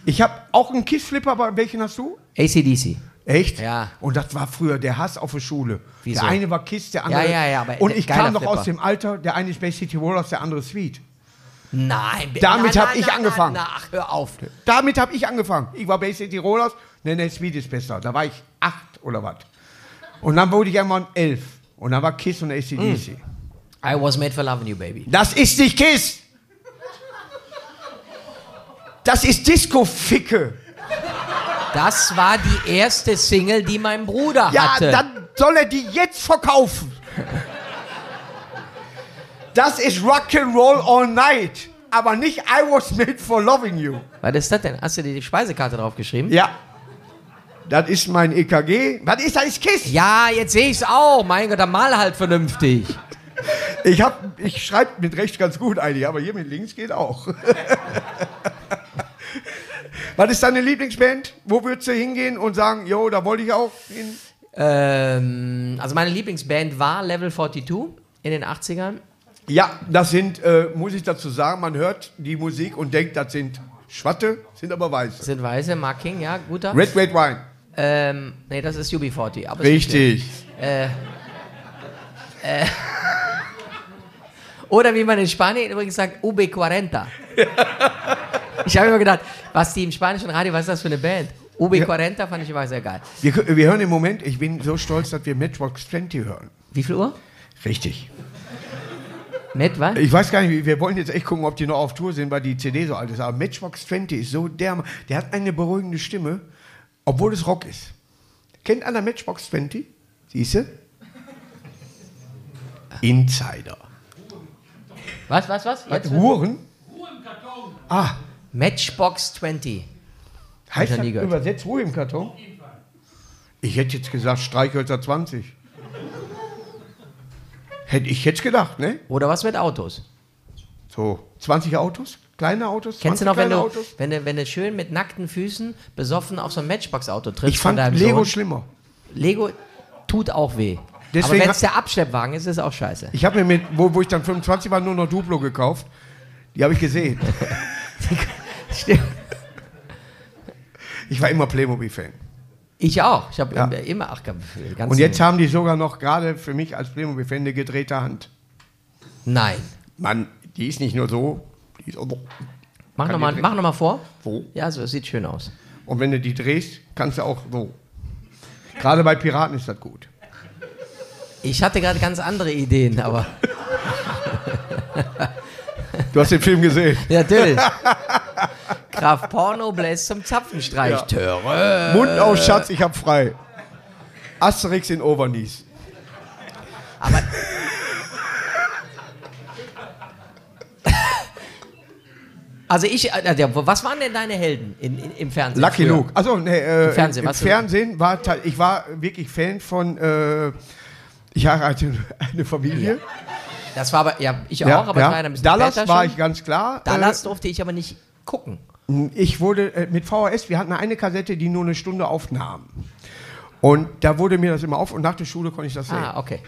[0.05, 2.17] Ich habe auch einen Kiss-Flipper, aber welchen hast du?
[2.39, 2.97] ACDC.
[3.25, 3.59] Echt?
[3.59, 3.91] Ja.
[4.01, 5.81] Und das war früher der Hass auf der Schule.
[6.05, 6.21] Wieso?
[6.21, 7.25] Der eine war Kiss, der andere.
[7.25, 8.59] Ja, ja, ja, aber Und ich kam noch Flipper.
[8.61, 11.01] aus dem Alter, der eine ist Bay City Rollers, der andere Sweet.
[11.73, 12.31] Nein.
[12.41, 13.55] Damit nein, hab nein, ich nein, angefangen.
[13.55, 14.31] Nein, ach, hör auf.
[14.65, 15.69] Damit habe ich angefangen.
[15.75, 16.73] Ich war Bay City Rollers.
[17.07, 18.01] Nee, nee, Sweet ist besser.
[18.01, 19.37] Da war ich acht oder was.
[20.21, 21.41] Und dann wurde ich irgendwann elf.
[21.77, 23.17] Und dann war Kiss und ACDC.
[23.85, 25.05] I was made for loving you, baby.
[25.09, 26.19] Das ist nicht Kiss.
[29.05, 30.55] Das ist Disco-Ficke.
[31.73, 34.91] Das war die erste Single, die mein Bruder Ja, hatte.
[34.91, 36.91] dann soll er die jetzt verkaufen.
[39.55, 41.69] Das ist Rock'n'Roll All Night.
[41.93, 44.01] Aber nicht I was made for loving you.
[44.23, 44.81] Was ist das denn?
[44.81, 46.33] Hast du dir die Speisekarte draufgeschrieben?
[46.33, 46.51] Ja.
[47.69, 49.01] Das ist mein EKG.
[49.05, 49.45] Was ist das?
[49.47, 49.91] Ist Kiss.
[49.93, 51.25] Ja, jetzt sehe ich es auch.
[51.25, 52.87] Mein Gott, dann mal halt vernünftig.
[53.85, 57.29] Ich, hab- ich schreibe mit rechts ganz gut eigentlich, aber hier mit links geht auch.
[60.17, 61.35] Was ist deine Lieblingsband?
[61.45, 64.17] Wo würdest du hingehen und sagen, jo, da wollte ich auch hin?
[64.55, 67.69] Ähm, also meine Lieblingsband war Level 42
[68.23, 68.95] in den 80ern.
[69.49, 73.33] Ja, das sind, äh, muss ich dazu sagen, man hört die Musik und denkt, das
[73.33, 75.23] sind Schwatte, sind aber Weiße.
[75.23, 76.75] Sind weiße, Mark King, ja, guter.
[76.75, 77.37] Red Red Wine.
[77.77, 79.47] Ähm, nee, das ist UB40.
[79.47, 80.25] Aber Richtig.
[80.59, 80.91] schlimm.
[84.69, 87.07] Oder wie man in Spanien übrigens sagt, UB40.
[88.65, 89.21] ich habe immer gedacht,
[89.53, 91.29] was die im spanischen Radio, was ist das für eine Band?
[91.59, 93.01] UB40 fand ich immer sehr geil.
[93.23, 96.51] Wir, wir hören im Moment, ich bin so stolz, dass wir Matchbox 20 hören.
[96.73, 97.15] Wie viel Uhr?
[97.65, 98.11] Richtig.
[99.55, 99.97] Nett, was?
[99.97, 102.31] Ich weiß gar nicht, wir wollen jetzt echt gucken, ob die noch auf Tour sind,
[102.31, 103.21] weil die CD so alt ist.
[103.21, 104.85] Aber Matchbox 20 ist so derm.
[105.09, 106.41] Der hat eine beruhigende Stimme,
[107.07, 107.93] obwohl es Rock ist.
[108.65, 109.87] Kennt einer Matchbox 20?
[110.29, 110.67] Siehste?
[113.01, 113.79] Insider.
[115.29, 115.91] Was, was, was?
[115.91, 116.11] Was, Jetzt?
[116.11, 116.59] Huren?
[117.89, 118.17] Ah,
[118.53, 119.85] Matchbox 20.
[120.75, 122.33] heißt das übersetzt Ruhe im Karton?
[123.61, 125.53] Ich hätte jetzt gesagt Streichhölzer 20.
[127.87, 128.99] Hätte ich jetzt gedacht, ne?
[129.09, 130.03] Oder was mit Autos?
[130.89, 132.19] So, 20 Autos?
[132.37, 132.99] Kleine Autos?
[133.01, 133.95] Kennst du 20 noch, wenn kleine du, Autos?
[133.99, 137.59] wenn, du, wenn du schön mit nackten Füßen besoffen auf so ein Matchbox-Auto trittst Ich
[137.59, 138.25] fand Lego Sohn?
[138.27, 138.65] schlimmer.
[139.15, 139.51] Lego
[140.07, 140.77] tut auch weh.
[141.15, 143.09] Deswegen Aber wenn es der Abschleppwagen ist, ist es auch scheiße.
[143.13, 145.87] Ich habe mir mit, wo, wo ich dann 25 war, nur noch Duplo gekauft.
[146.55, 147.19] Die habe ich gesehen.
[148.73, 149.01] Stimmt.
[151.09, 152.13] Ich war immer Playmobil-Fan.
[152.79, 153.31] Ich auch.
[153.31, 153.65] Ich habe Ja.
[153.67, 154.45] immer ach, ganz
[154.91, 158.29] Und jetzt haben die sogar noch gerade für mich als Playmobil-Fan eine gedrehte Hand.
[159.25, 159.57] Nein.
[159.97, 161.47] Mann, die ist nicht nur so,
[161.85, 162.19] die noch
[162.97, 164.01] Mach nochmal mach noch mal vor.
[164.25, 164.45] so.
[164.55, 165.53] Ja, so, es sieht schön aus.
[165.85, 167.73] Und wenn du die drehst, kannst du auch so.
[168.81, 170.09] Gerade bei Piraten ist das gut.
[171.43, 173.27] Ich hatte gerade ganz andere Ideen, aber.
[176.13, 176.97] Du hast den Film gesehen.
[177.09, 177.59] Ja, natürlich.
[178.91, 180.93] Graf Porno bläst zum Zapfenstreich.
[180.93, 181.03] Ja.
[181.03, 181.93] Töre.
[181.95, 183.35] Mund auf, Schatz, ich hab frei.
[184.41, 185.65] Asterix in Overnies.
[186.99, 187.23] Aber.
[192.69, 195.63] Also ich, äh, ja, was waren denn deine Helden in, in, im Fernsehen?
[195.63, 195.97] Lucky früher?
[195.97, 196.11] Luke.
[196.15, 200.53] Also nee, äh, Im Fernsehen, im du- Fernsehen war ich war wirklich Fan von äh,
[201.33, 201.97] ich heiratete
[202.33, 202.99] eine Familie.
[203.75, 206.11] Das war aber, ja, ich auch, aber ich war ja ein bisschen Dallas war schon.
[206.11, 206.81] ich ganz klar.
[206.85, 208.59] Dallas durfte ich aber nicht gucken.
[208.89, 212.67] Äh, ich wurde äh, mit VHS, wir hatten eine Kassette, die nur eine Stunde aufnahm.
[213.61, 215.97] Und da wurde mir das immer auf und nach der Schule konnte ich das sehen.
[215.99, 216.41] Ah, okay.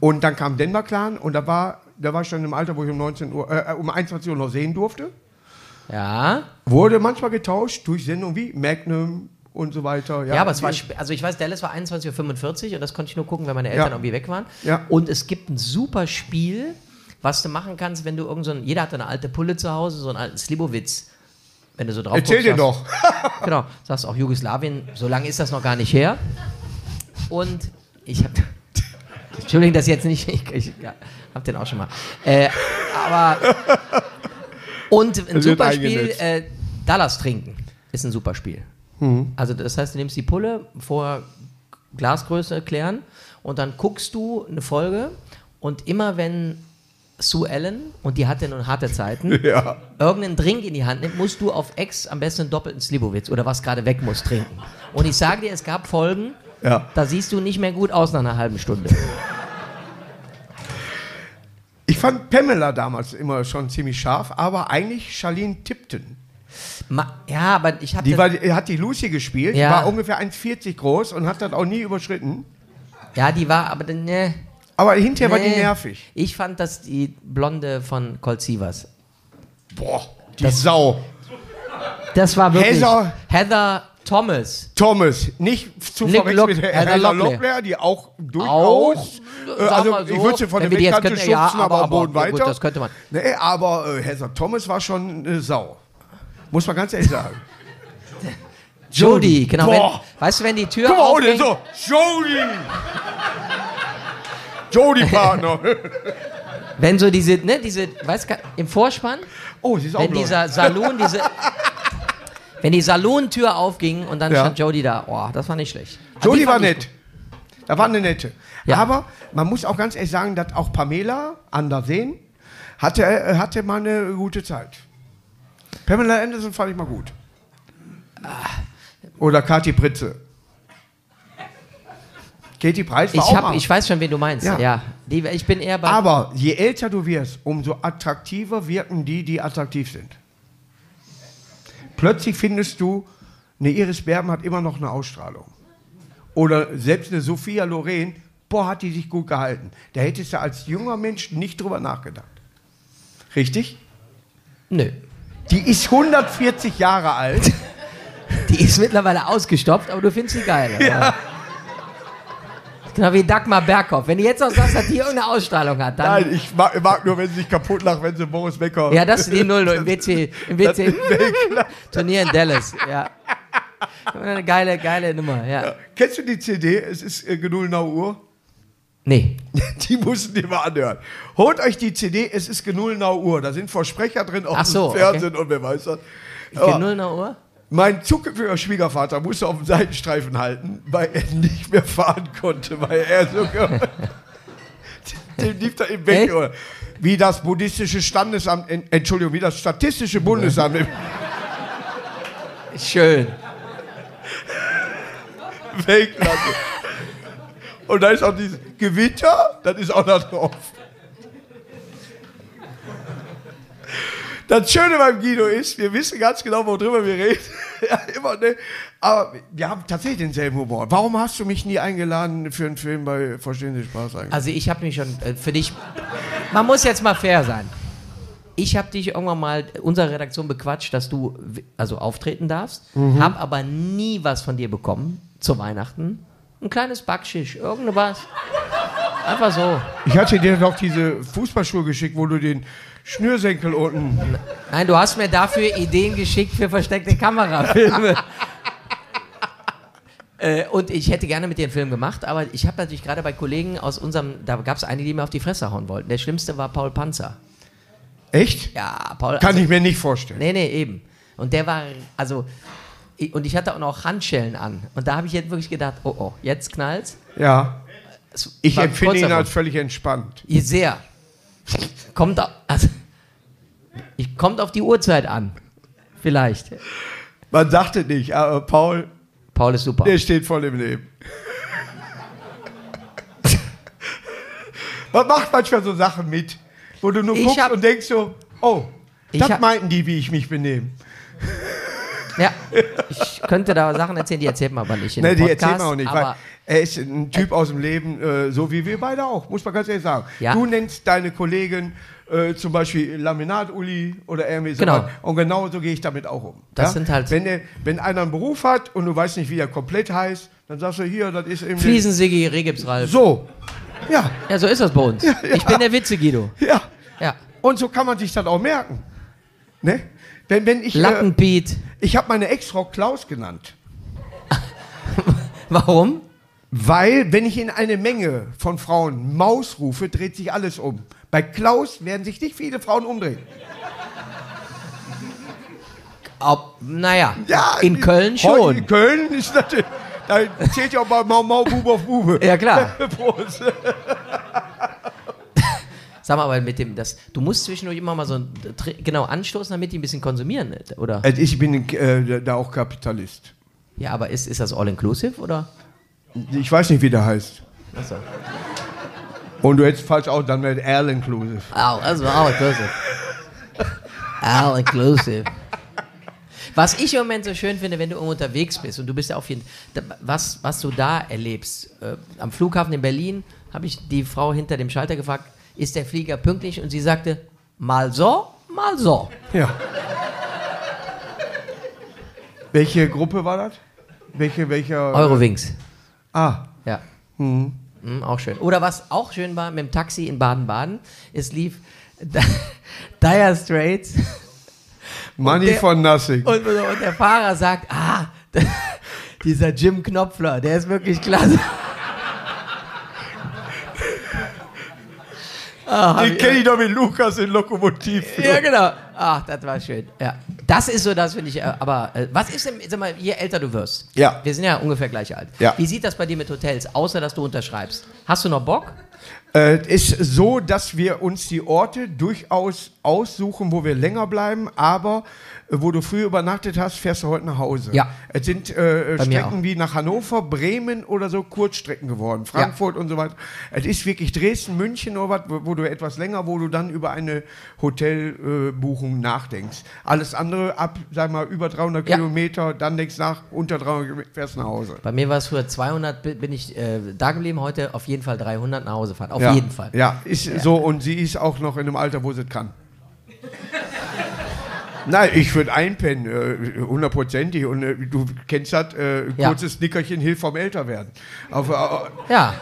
[0.00, 2.84] Und dann kam Denver Clan und da war, da war ich schon im Alter, wo
[2.84, 5.10] ich um 19 Uhr, äh, um 21 Uhr noch sehen durfte.
[5.90, 6.42] Ja.
[6.66, 10.24] Wurde manchmal getauscht durch Sendungen wie Magnum und so weiter.
[10.24, 13.16] Ja, aber es war, also ich weiß, Dallas war 21.45 Uhr und das konnte ich
[13.16, 13.92] nur gucken, wenn meine Eltern Ja.
[13.92, 14.46] irgendwie weg waren.
[14.62, 14.86] Ja.
[14.88, 16.74] Und es gibt ein super Spiel,
[17.20, 19.70] was du machen kannst, wenn du irgend so ein, jeder hat eine alte Pulle zu
[19.70, 21.08] Hause, so einen alten Slibowitz.
[21.76, 22.86] Wenn du so drauf Erzähl dir guckst, doch.
[22.88, 26.18] sagst- Genau, sagst auch Jugoslawien, so lange ist das noch gar nicht her.
[27.28, 27.70] Und
[28.04, 28.34] ich habe,
[29.40, 30.94] Entschuldigung, das jetzt nicht, ich, ich ja,
[31.34, 31.88] habe den auch schon mal.
[32.24, 32.48] Äh,
[33.06, 33.36] aber,
[34.92, 36.42] und ein super Spiel, äh,
[36.86, 37.56] Dallas trinken
[37.92, 38.62] ist ein super Spiel.
[39.00, 39.32] Mhm.
[39.36, 41.22] Also das heißt, du nimmst die Pulle, vor
[41.96, 43.00] Glasgröße klären
[43.42, 45.10] und dann guckst du eine Folge
[45.60, 46.58] und immer wenn
[47.18, 49.76] Sue Ellen, und die hatte nun harte Zeiten, Ja.
[49.98, 53.30] irgendeinen Drink in die Hand nimmt, musst du auf Ex am besten einen doppelten Slibowitz
[53.30, 54.58] oder was gerade weg muss trinken.
[54.92, 56.32] Und ich sage dir, es gab Folgen,
[56.62, 56.88] Ja.
[56.96, 58.90] da siehst du nicht mehr gut aus nach einer halben Stunde.
[62.02, 66.16] Ich fand Pamela damals immer schon ziemlich scharf, aber eigentlich Charlene Tipton.
[66.88, 69.70] Ma ja, aber ich habe Die war, hat die Lucy gespielt, Ja.
[69.70, 72.44] war ungefähr 1,40 groß und hat das auch nie überschritten.
[73.14, 74.34] ja, die war, aber dann, ne,
[74.76, 75.58] Aber hinterher war die nee.
[75.58, 76.10] nervig.
[76.14, 78.88] Ich fand das die Blonde von Colt Sievers.
[79.76, 80.04] Boah,
[80.40, 81.04] die Sau.
[82.16, 84.70] Das war wirklich Heather- Heather Thomas.
[84.74, 87.30] Thomas, nicht zu Nick verwechseln mit Heather Locklear.
[87.32, 88.96] Locklear, die auch durchaus.
[88.98, 91.84] Auch, äh, also, so, ich würde sie von der Wegkante könnten, ja, schubsen, aber, aber-
[91.84, 92.48] am Boden aber gut, weiter.
[92.48, 92.90] das könnte man.
[93.10, 95.76] Nee, aber äh, Heather Thomas war schon eine Sau.
[96.50, 97.40] Muss man ganz ehrlich sagen.
[98.90, 99.70] Jodie, genau.
[99.70, 99.80] Wenn,
[100.18, 101.58] weißt du, wenn die Tür Guck mal, aufging, so.
[101.86, 102.42] Jodie!
[104.70, 105.58] Jodie-Partner.
[106.78, 109.20] wenn so diese, ne, diese, weißt du, im Vorspann,
[109.64, 110.24] Oh, sie ist auch wenn blond.
[110.26, 111.20] dieser Saloon, diese,
[112.62, 114.40] wenn die Salontür aufging und dann Ja.
[114.40, 115.98] stand Jodie da, oh, das war nicht schlecht.
[116.22, 116.88] Die war nett.
[117.66, 118.32] Da war eine nette.
[118.64, 118.76] Ja.
[118.78, 122.14] Aber man muss auch ganz ehrlich sagen, dass auch Pamela Andersen
[122.78, 124.78] hatte, äh, hatte mal eine gute Zeit.
[125.86, 127.12] Pamela Anderson fand ich mal gut.
[129.18, 130.16] Oder Kathi Pritze.
[132.60, 133.56] Katie Preis war Ich, auch hab, mal.
[133.56, 134.46] ich weiß schon, wen du meinst.
[134.46, 134.58] Ja.
[134.58, 134.82] Ja.
[135.06, 135.88] Die, ich bin eher bei.
[135.88, 140.16] Aber je älter du wirst, umso attraktiver wirken die, die attraktiv sind.
[142.02, 143.06] Plötzlich findest du,
[143.60, 145.44] eine Iris Berben hat immer noch eine Ausstrahlung.
[146.34, 148.16] Oder selbst eine Sophia Loren,
[148.48, 149.70] boah, hat die sich gut gehalten.
[149.92, 152.26] Da hättest du als junger Mensch nicht drüber nachgedacht.
[153.36, 153.78] Richtig?
[154.68, 154.90] Nö.
[155.52, 157.52] Die ist 140 Jahre alt.
[158.48, 160.76] Die ist mittlerweile ausgestopft, aber du findest sie geil.
[160.80, 161.14] Ja.
[162.94, 164.06] Genau wie Dagmar Berghoff.
[164.06, 166.22] Wenn du jetzt noch sagst, dass die irgendeine Ausstrahlung hat, dann.
[166.22, 168.92] Nein, ich mag, mag nur, wenn sie sich kaputt lacht, wenn sie Boris Becker.
[168.92, 170.94] Ja, das ist die 0 im WC, im WC
[171.90, 172.74] Turnier in Dallas.
[172.88, 173.08] Ja.
[174.12, 175.74] Eine geile, geile Nummer, ja.
[175.96, 176.78] Kennst du die CD?
[176.78, 178.20] Es ist äh, Genullnau Uhr.
[179.04, 179.36] Nee.
[179.88, 180.98] Die mussten die mal anhören.
[181.36, 183.40] Holt euch die CD, es ist Genullnau Uhr.
[183.40, 185.98] Da sind Versprecher drin aus Ach so, Fernsehen und wer weiß das.
[186.52, 187.36] Nach Uhr?
[187.72, 193.00] Mein zukünftiger Schwiegervater musste auf dem Seitenstreifen halten, weil er nicht mehr fahren konnte, weil
[193.00, 193.80] er sogar.
[195.40, 196.30] Dem lief da im Weg.
[197.00, 200.86] Wie das buddhistische Standesamt, en- Entschuldigung, wie das statistische Bundesamt
[202.78, 203.26] Schön.
[205.86, 206.38] Weltland.
[207.88, 210.52] Und da ist auch dieses Gewitter, das ist auch da drauf.
[214.48, 217.40] Das Schöne beim Guido ist, wir wissen ganz genau, worüber wir reden.
[217.90, 218.56] ja, immer, ne?
[219.00, 220.90] Aber wir haben tatsächlich denselben Humor.
[220.90, 224.32] Warum hast du mich nie eingeladen für einen Film bei Verstehen Sie Spaß eigentlich?
[224.32, 225.72] Also ich habe mich schon äh, für dich.
[226.52, 227.68] Man muss jetzt mal fair sein.
[228.56, 231.38] Ich habe dich irgendwann mal unsere Redaktion bequatscht, dass du
[231.78, 233.22] also auftreten darfst, Mhm.
[233.22, 236.24] habe aber nie was von dir bekommen zu Weihnachten.
[236.60, 238.18] Ein kleines Backschisch, irgendwas.
[239.26, 239.80] Einfach so.
[240.04, 242.64] Ich hatte dir doch diese Fußballschuhe geschickt, wo du den
[243.04, 244.38] Schnürsenkel unten.
[244.70, 248.14] Nein, du hast mir dafür Ideen geschickt für versteckte Kamerafilme.
[250.38, 253.22] äh, und ich hätte gerne mit dir einen Film gemacht, aber ich habe natürlich gerade
[253.22, 256.08] bei Kollegen aus unserem, da gab es einige, die mir auf die Fresse hauen wollten.
[256.08, 257.36] Der schlimmste war Paul Panzer.
[258.30, 258.74] Echt?
[258.74, 259.38] Ja, Paul.
[259.38, 260.38] Kann also- ich mir nicht vorstellen.
[260.38, 261.02] Nee, nee, eben.
[261.36, 261.82] Und der war,
[262.16, 262.44] also,
[263.16, 264.82] ich- und ich hatte auch noch Handschellen an.
[264.94, 267.16] Und da habe ich jetzt wirklich gedacht, oh oh, jetzt knallt's.
[267.36, 267.80] Ja.
[268.62, 270.42] Ich empfinde ihn als völlig entspannt.
[270.48, 270.98] Sehr.
[272.14, 272.88] Kommt, also,
[274.16, 275.52] ich, kommt auf die Uhrzeit an.
[276.20, 276.72] Vielleicht.
[277.50, 279.08] Man sagt es nicht, aber Paul,
[279.54, 280.04] Paul ist super.
[280.04, 281.08] der steht voll im Leben.
[285.12, 286.56] Man macht manchmal so Sachen mit,
[287.00, 288.84] wo du nur Ich guckst hab- und denkst so, oh,
[289.30, 290.90] Ich das hab- meinten die, wie ich mich benehme.
[292.38, 292.50] Ja,
[293.10, 295.76] ich könnte da Sachen erzählen, die erzählt man aber nicht in Ne, dem die erzählen
[295.78, 296.36] wir auch nicht, weil aber
[296.66, 299.74] er ist ein Typ aus dem Leben, äh, so wie wir beide auch, muss man
[299.74, 300.24] ganz ehrlich sagen.
[300.40, 300.54] Ja.
[300.54, 301.92] Du nennst deine Kollegen
[302.30, 304.80] äh, zum Beispiel Laminat-Uli oder irgendwie so.
[304.80, 305.06] Genau.
[305.22, 306.54] Und genau so gehe ich damit auch um.
[306.74, 309.58] Das sind halt- Wenn, der, wenn einer einen Beruf hat und du weißt nicht, wie
[309.58, 311.78] er komplett heißt, dann sagst du hier, das ist eben...
[311.78, 313.10] Fliesen, Siggi, Regipsralf.
[313.10, 313.46] So.
[314.08, 315.22] Ja, Ja, so ist das bei uns.
[315.24, 316.50] Ich bin der Witze, Guido.
[316.60, 316.80] ja.
[317.20, 317.34] Ja.
[317.60, 318.98] Und so kann man sich das auch merken.
[319.82, 320.00] Ne?
[320.48, 320.94] Wenn, wenn ich...
[320.96, 321.76] Äh, Lattenpiet.
[322.00, 323.74] ich habe meine Ex-Frau Klaus genannt.
[325.68, 326.20] Warum?
[326.74, 331.00] Weil, wenn ich in eine Menge von Frauen Maus rufe, dreht sich alles um.
[331.30, 333.38] Bei Klaus werden sich nicht viele Frauen umdrehen.
[336.40, 338.78] Ob, naja, Ja, in Köln schon.
[338.78, 339.84] In Köln ist natürlich.
[340.26, 340.40] Da
[340.72, 342.40] zählt ja auch mal Mau Mau Bube auf Bube.
[342.42, 342.86] Ja, klar.
[343.16, 343.62] Prost.
[346.22, 348.48] Sag mal, aber mit dem, das, du musst zwischendurch immer mal so ein,
[349.04, 351.22] genau anstoßen, damit die ein bisschen konsumieren, oder?
[351.22, 353.52] Also Ich bin äh, da auch Kapitalist.
[353.98, 355.68] Ja, aber ist, ist das all-inclusive, oder?
[356.52, 357.62] Ich weiß nicht, wie der heißt.
[357.96, 358.16] Achso.
[359.60, 361.62] Und du hättest falsch auch, dann wäre All Inclusive.
[361.72, 362.88] All, also all-inclusive.
[364.40, 365.44] all-inclusive.
[366.74, 369.30] Was ich im Moment so schön finde, wenn du irgendwo unterwegs bist und du bist
[369.30, 369.62] ja auf jeden
[370.20, 371.90] was, was du da erlebst.
[372.00, 375.44] Äh, am Flughafen in Berlin habe ich die Frau hinter dem Schalter gefragt,
[375.76, 376.80] ist der Flieger pünktlich?
[376.80, 377.42] Und sie sagte,
[377.78, 379.28] mal so, mal so.
[379.52, 379.70] Ja.
[382.72, 383.74] Welche Gruppe war das?
[384.32, 385.12] Welche, welcher?
[385.12, 385.74] Eurowings.
[386.32, 387.00] Ah, Ja.
[387.38, 387.72] Mhm,
[388.22, 388.58] auch schön.
[388.58, 390.98] Oder was auch schön war, mit dem Taxi in Baden-Baden,
[391.32, 391.76] es lief
[393.22, 394.14] Dire Straits
[395.36, 396.42] Money der- for Nothing.
[396.44, 398.26] und, und der Fahrer sagt, ah,
[399.44, 401.58] dieser Jim Knopfler, der ist wirklich klasse.
[405.84, 408.38] Ah, Den kenne ich doch mit Lukas in Lokomotiv.
[408.38, 408.92] Ja, genau.
[409.14, 410.08] Ach, das war schön.
[410.18, 410.36] Ja.
[410.72, 411.56] Das ist so, das finde ich.
[411.58, 414.08] äh, Aber äh, was ist denn, sag mal, je älter du wirst?
[414.14, 414.40] Ja.
[414.42, 415.48] Wir sind ja ungefähr gleich alt.
[415.58, 415.74] Ja.
[415.76, 418.06] Wie sieht das bei dir mit Hotels, außer dass du unterschreibst?
[418.26, 418.90] Hast du noch Bock?
[419.54, 425.24] Äh, ist so, dass wir uns die Orte durchaus aussuchen, wo wir länger bleiben, aber
[425.80, 427.90] wo du früher übernachtet hast, fährst du heute nach Hause.
[427.94, 428.08] Ja.
[428.28, 433.08] Es sind äh, mir Strecken wie nach Hannover, Bremen oder so Kurzstrecken geworden, Frankfurt und
[433.08, 433.34] so weiter.
[433.70, 436.90] Es ist wirklich Dresden, München oder was, wo, wo du etwas länger, wo du dann
[436.90, 437.42] über eine
[437.80, 439.78] Hotelbuchung äh, nachdenkst.
[440.04, 442.16] Alles andere ab, sag mal, über 300 Ja.
[442.16, 444.96] Kilometer, dann denkst nach, unter 300 Kilometer, fährst nach Hause.
[445.02, 448.22] Bei mir war es früher 200, bi- bin ich äh, da geblieben, heute auf jeden
[448.22, 449.32] Fall 300 nach Hause fahren.
[449.32, 449.54] Auf ja.
[449.54, 449.90] jeden Fall.
[449.94, 452.70] Ja, ist so und sie ist auch noch in einem Alter, wo sie es kann.
[455.06, 457.64] Nein, ich würde einpennen, äh, hundertprozentig.
[457.66, 459.48] Und äh, du kennst das, äh, Ja.
[459.48, 461.10] kurzes Nickerchen hilft vom Älterwerden.
[461.50, 461.72] Auf, äh,
[462.32, 462.54] Ja,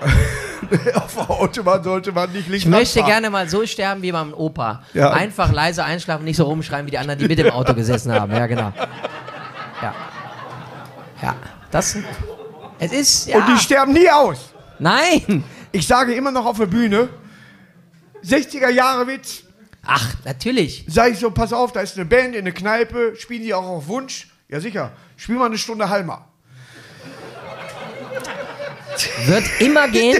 [0.94, 3.22] auf der Autobahn sollte man nicht links ich möchte abfahren.
[3.22, 4.82] gerne mal so sterben wie beim Opa.
[4.94, 5.10] Ja.
[5.12, 8.32] Einfach leise einschlafen, nicht so rumschreien wie die anderen, die mit im Auto gesessen haben.
[8.32, 8.72] Ja, genau.
[9.82, 9.94] Ja.
[11.22, 11.34] Ja,
[11.70, 11.96] das.
[12.78, 13.28] Es ist.
[13.28, 13.38] Ja.
[13.38, 14.54] Und die sterben nie aus.
[14.78, 15.42] Nein!
[15.72, 17.08] Ich sage immer noch auf der Bühne,
[18.24, 19.42] 60er Jahre Witz,
[19.90, 20.84] Ach, natürlich.
[20.86, 23.64] sage ich so, pass auf, da ist eine Band in der Kneipe, spielen die auch
[23.66, 24.28] auf Wunsch?
[24.48, 26.26] Ja sicher, spiel mal eine Stunde Halmer.
[29.26, 30.18] Wird immer gehen.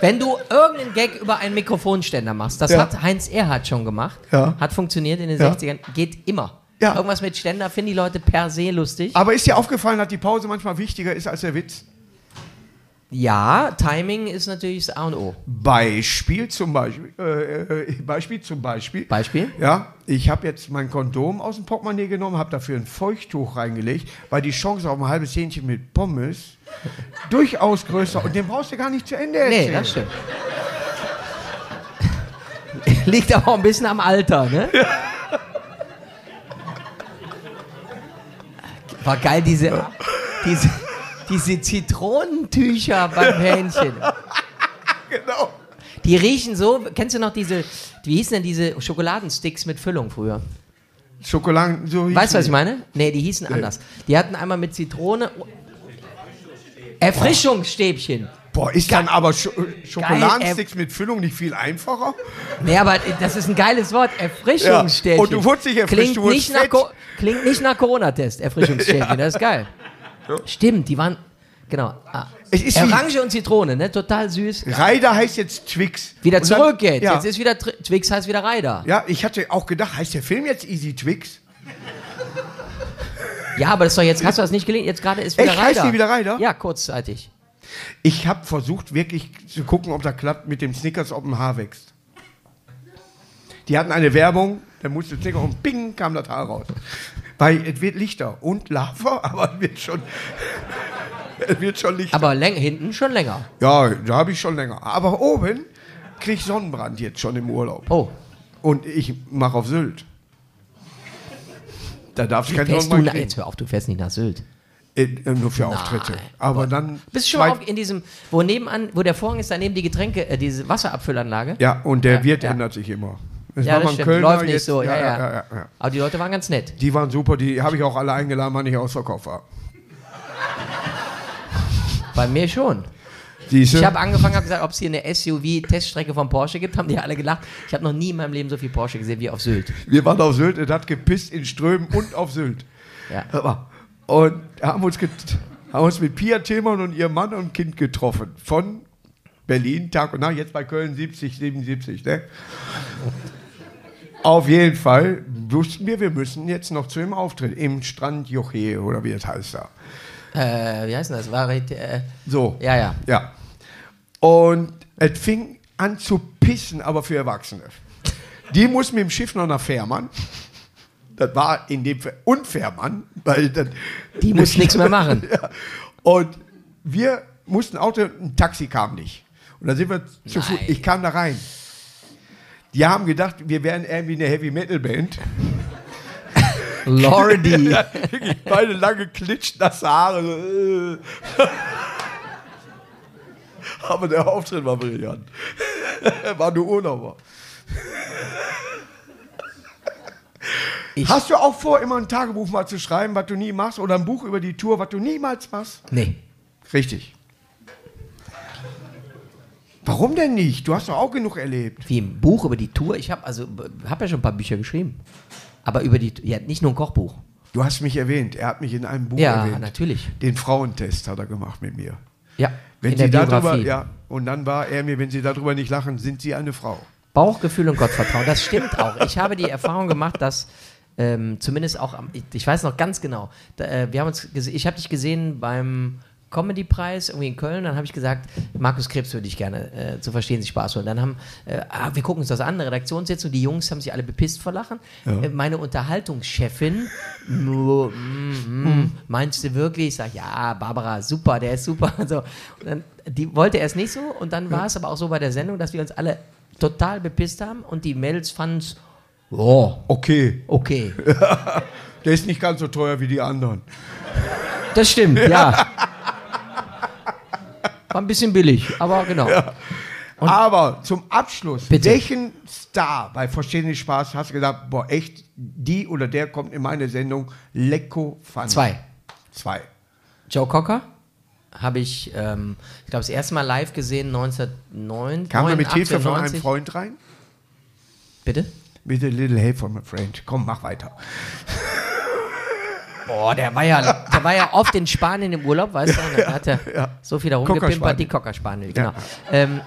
[0.00, 2.78] Wenn du irgendeinen Gag über einen Mikrofonständer machst, das Ja.
[2.80, 4.56] hat Heinz Erhardt schon gemacht, Ja.
[4.58, 5.46] hat funktioniert in den Ja.
[5.52, 6.58] 60ern, geht immer.
[6.80, 6.96] Ja.
[6.96, 9.14] Irgendwas mit Ständer finden die Leute per se lustig.
[9.14, 11.84] Aber ist dir aufgefallen, dass die Pause manchmal wichtiger ist als der Witz?
[13.14, 15.34] Ja, Timing ist natürlich das A und O.
[15.44, 17.12] Beispiel zum Beispiel.
[17.18, 19.04] Äh, äh, Beispiel zum Beispiel.
[19.04, 19.52] Beispiel?
[19.60, 24.08] Ja, ich habe jetzt mein Kondom aus dem Portemonnaie genommen, habe dafür ein Feuchttuch reingelegt,
[24.30, 26.56] weil die Chance auf ein halbes Hähnchen mit Pommes
[27.30, 29.66] durchaus größer und den brauchst du gar nicht zu Ende erzählen.
[29.66, 30.10] Nee, das stimmt.
[33.06, 34.70] Liegt aber auch ein bisschen am Alter, ne?
[39.04, 39.86] War geil, diese,
[40.46, 40.70] diese,
[41.32, 43.94] diese Zitronentücher beim Hähnchen.
[45.10, 45.52] Genau.
[46.06, 47.64] Die riechen so, kennst du noch diese,
[48.04, 50.40] wie hießen denn diese Schokoladensticks mit Füllung früher?
[51.22, 52.78] Schokoladen, so Weißt du, was ich meine?
[52.94, 53.78] Nee, die hießen anders.
[54.08, 55.30] Die hatten einmal mit Zitrone.
[56.98, 58.26] Erfrischungsstäbchen.
[58.54, 62.14] Boah, ist dann aber Sch äh, Schokoladensticks mit Füllung nicht viel einfacher?
[62.64, 64.10] Nee, aber das ist ein geiles Wort.
[64.18, 65.18] Erfrischungsstäbchen.
[65.18, 66.68] Ja, und du wurdest nicht erfrischt, klingt du nicht nach
[67.18, 69.06] Klingt nicht nach Corona-Test, Erfrischungsstäbchen.
[69.18, 69.66] Das ist geil.
[70.46, 71.16] Stimmt, die waren.
[71.68, 71.94] Genau.
[72.12, 72.26] Ah.
[72.50, 73.90] Es ist wie- Orange und Zitrone, ne?
[73.90, 74.64] Total süß.
[74.68, 76.14] Reider heißt jetzt Twix.
[76.22, 77.02] Wieder Und dann- zurück jetzt.
[77.02, 77.14] Ja.
[77.14, 78.84] Jetzt ist wieder Twix heißt wieder Reider.
[78.86, 81.38] ja, ich hatte auch gedacht, heißt der Film jetzt Easy Twix?
[83.58, 84.86] Ja, aber das ist doch jetzt, hast du das nicht gelesen?
[84.86, 85.60] Jetzt gerade ist wieder Echt?
[85.60, 85.86] Heißt Reider.
[85.88, 86.38] die wieder Reider?
[86.40, 87.30] Ja, kurzzeitig.
[88.02, 91.56] Ich habe versucht, wirklich zu gucken, ob das klappt mit dem Snickers, ob ein Haar
[91.56, 91.92] wächst.
[93.68, 96.66] Die hatten eine Werbung, da musste Snickers und ping, kam das Haar raus.
[97.42, 100.02] Weil es wird lichter und Lava, aber es wird schon,
[101.40, 102.14] es wird schon lichter.
[102.14, 103.44] Aber läng hinten schon länger.
[103.60, 104.80] ja, da habe ich schon länger.
[104.82, 105.64] Aber oben
[106.20, 107.84] kriege ich Sonnenbrand jetzt schon im Urlaub.
[107.90, 108.08] Oh.
[108.62, 110.04] Und ich mache auf Sylt.
[112.14, 113.22] Da darf ich keinen Sonnenbrand kriegen.
[113.22, 114.44] jetzt hör auf, du fährst nicht nach Sylt.
[114.94, 116.12] Äh, nur für Auftritte.
[116.38, 117.00] Aber dann.
[117.10, 120.28] Bist du schon mal in diesem, wo nebenan, wo der Vorhang ist, daneben die Getränke,
[120.28, 121.56] äh, diese Wasserabfüllanlage?
[121.58, 122.50] Ja, und der Ja, Wirt ja.
[122.50, 123.18] ändert sich immer.
[123.54, 124.08] Es Ja, war das stimmt.
[124.08, 124.82] Kölner, Läuft nicht jetzt- so.
[124.82, 125.34] Ja, ja.
[125.52, 125.68] ja.
[125.78, 126.74] Aber die Leute waren ganz nett.
[126.80, 129.42] Die waren super, die habe ich auch alle eingeladen, weil ich ausverkauft war.
[132.14, 132.84] Bei mir schon.
[133.48, 133.78] Siehste?
[133.78, 136.98] Ich habe angefangen, habe gesagt, ob es hier eine SUV-Teststrecke von Porsche gibt, haben die
[136.98, 137.40] alle gelacht.
[137.66, 139.72] Ich habe noch nie in meinem Leben so viel Porsche gesehen wie auf Sylt.
[139.86, 142.64] Wir waren auf Sylt, es hat gepisst in Strömen und auf Sylt.
[143.12, 143.66] Ja.
[144.06, 144.98] Und haben uns,
[145.72, 148.32] haben uns mit Pia Tillmann und ihrem Mann und Kind getroffen.
[148.42, 148.82] Von
[149.46, 152.22] Berlin, Tag und Nacht, jetzt bei Köln 70, 77, ne?
[154.22, 158.80] Auf jeden Fall wussten wir, wir müssen jetzt noch zu dem Auftritt im Strand Joche
[158.80, 159.68] oder wie das heißt da.
[160.34, 161.30] Äh, wie heißt das?
[161.30, 162.56] War, äh, So.
[162.60, 162.94] ja, ja.
[163.06, 163.32] Ja.
[164.20, 167.64] Und es fing an zu pissen, aber für Erwachsene.
[168.54, 170.08] Die mussten mit dem Schiff noch nach Fährmann.
[171.16, 173.70] Das war in dem Fall Unfährmann, weil dann,
[174.22, 175.22] Die mussten nichts mehr machen.
[175.32, 175.50] ja.
[176.02, 176.38] Und
[176.84, 179.24] wir mussten Auto, ein Taxi kam nicht.
[179.60, 180.58] Und dann sind wir zu Fuß.
[180.68, 181.38] Ich kam da rein.
[182.74, 185.18] Die haben gedacht, wir wären irgendwie eine Heavy Metal Band.
[186.86, 187.70] Lordy.
[188.10, 190.98] Wirklich beide lange klitschnasse Haare.
[191.38, 191.42] Äh.
[193.88, 195.28] Aber der Auftritt war brillant.
[196.36, 197.16] war nur Urlauber.
[200.94, 203.78] Ich- Hast du auch vor, immer ein Tagebuch mal zu schreiben, was du nie machst?
[203.78, 205.82] Oder ein Buch über die Tour, was du niemals machst?
[205.92, 206.16] Nee.
[206.72, 207.14] Richtig.
[209.84, 210.68] Warum denn nicht?
[210.68, 211.88] Du hast doch auch genug erlebt.
[211.88, 212.96] Wie ein Buch über die Tour.
[212.96, 213.46] Ich habe also,
[213.88, 215.00] hab ja schon ein paar Bücher geschrieben.
[215.64, 217.14] Aber über die, ja, nicht nur ein Kochbuch.
[217.52, 218.34] Du hast mich erwähnt.
[218.36, 219.60] Er hat mich in einem Buch Ja, erwähnt.
[219.60, 220.08] natürlich.
[220.22, 221.94] Den Frauentest hat er gemacht mit mir.
[222.38, 223.66] Ja, Wenn in Sie der darüber, Biografie.
[223.66, 226.78] ja, und dann war er mir, wenn Sie darüber nicht lachen, sind Sie eine Frau.
[227.12, 228.96] Bauchgefühl und Gottvertrauen, das stimmt auch.
[229.04, 230.48] Ich habe die Erfahrung gemacht, dass
[230.96, 234.28] ähm, zumindest auch, am, ich, ich weiß noch ganz genau, da, äh, wir haben uns
[234.34, 235.98] ich habe dich gesehen beim
[236.32, 238.28] Comedy-Preis irgendwie in Köln, dann habe ich gesagt,
[238.58, 240.86] Markus Krebs würde ich gerne äh, zu verstehen sich Spaß holen.
[240.86, 244.02] Dann haben, äh, ah, wir gucken uns das an, Redaktionssitzung, die Jungs haben sich alle
[244.02, 244.80] bepisst vor Lachen.
[245.06, 246.88] Äh, meine Unterhaltungschefin,
[247.28, 249.88] nur, mm, mm, meinst du wirklich?
[249.88, 251.92] Ich sage, ja, Barbara, super, der ist super.
[252.12, 252.18] So.
[252.18, 255.18] Und dann, die wollte erst nicht so und dann war es aber auch so bei
[255.18, 256.18] der Sendung, dass wir uns alle
[256.58, 258.76] total bepisst haben und die Mädels fanden es,
[259.30, 260.42] oh, Okay.
[260.48, 260.92] okay.
[262.04, 263.62] Der ist nicht ganz so teuer wie die anderen.
[264.74, 265.66] Das stimmt, ja.
[267.92, 269.28] War ein bisschen billig, aber genau.
[270.18, 271.90] Aber zum Abschluss, Bitte.
[271.90, 276.52] welchen Star bei Verstehen Sie Spaß hast du gedacht, boah, echt, die oder der kommt
[276.52, 278.48] in meine Sendung Lecko Fun?
[278.48, 278.78] Zwei.
[279.32, 279.62] Zwei.
[280.30, 280.82] Joe Cocker
[281.52, 285.28] habe ich, ähm, ich glaube, das erste Mal live gesehen 1909.
[285.28, 286.40] Kam er mit 89, Hilfe von einem 90.
[286.40, 286.92] Freund rein?
[288.24, 288.46] Bitte?
[288.84, 290.22] With a little help from a friend.
[290.24, 290.92] Komm, mach weiter.
[293.06, 296.22] Boah, der war ja, der war ja oft in Spanien im Urlaub, weißt du?
[296.22, 296.58] Da hat er
[297.02, 298.92] so viel da rumgepimpert, die Cockerspanien, genau.
[299.30, 299.60] Ähm,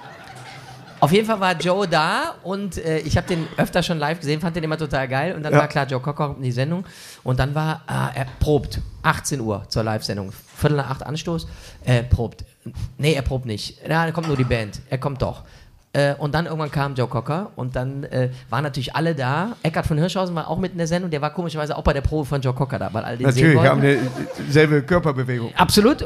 [1.02, 4.40] Auf jeden Fall war Joe da und äh, ich habe den öfter schon live gesehen,
[4.40, 5.36] fand den immer total geil.
[5.36, 5.60] Und dann Ja.
[5.60, 6.86] war klar, Joe Cocker kommt in die Sendung.
[7.24, 8.80] Und dann war äh, er probt.
[9.04, 10.32] 18 Uhr zur Live-Sendung.
[10.56, 11.48] Viertel nach acht Anstoß.
[11.84, 12.44] Äh, probt.
[12.98, 13.78] Nee, er probt nicht.
[13.88, 14.80] Ja, da kommt nur die Band.
[14.90, 15.44] Er kommt doch.
[15.96, 19.54] Äh, und dann irgendwann kam Joe Cocker und dann äh, waren natürlich alle da.
[19.64, 21.10] Eckart von Hirschhausen war auch mit in der Sendung.
[21.10, 23.58] Der war komischerweise auch bei der Probe von Joe Cocker da, weil alle den Natürlich,
[23.58, 24.00] haben eine
[24.50, 25.54] selbe Körperbewegung.
[25.56, 26.06] Absolut.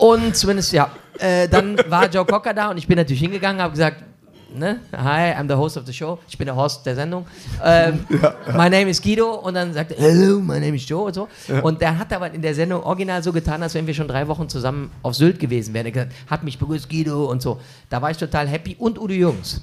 [0.00, 0.90] Und zumindest, ja.
[1.18, 4.02] Äh, dann war Joe Cocker da und ich bin natürlich hingegangen, habe gesagt,
[4.54, 6.18] ne, hi, I'm the host of the show.
[6.28, 7.26] Ich bin der Host der Sendung.
[7.62, 8.06] Ähm,
[8.48, 9.34] My name is Guido.
[9.34, 11.28] Und dann sagte er, hello, my name is Joe und so.
[11.62, 14.26] Und der hat aber in der Sendung original so getan, als wenn wir schon drei
[14.28, 15.86] Wochen zusammen auf Sylt gewesen wären.
[15.86, 17.60] Er hat gesagt, hat mich begrüßt, Guido und so.
[17.90, 18.76] Da war ich total happy.
[18.78, 19.60] Und Udo Jungs.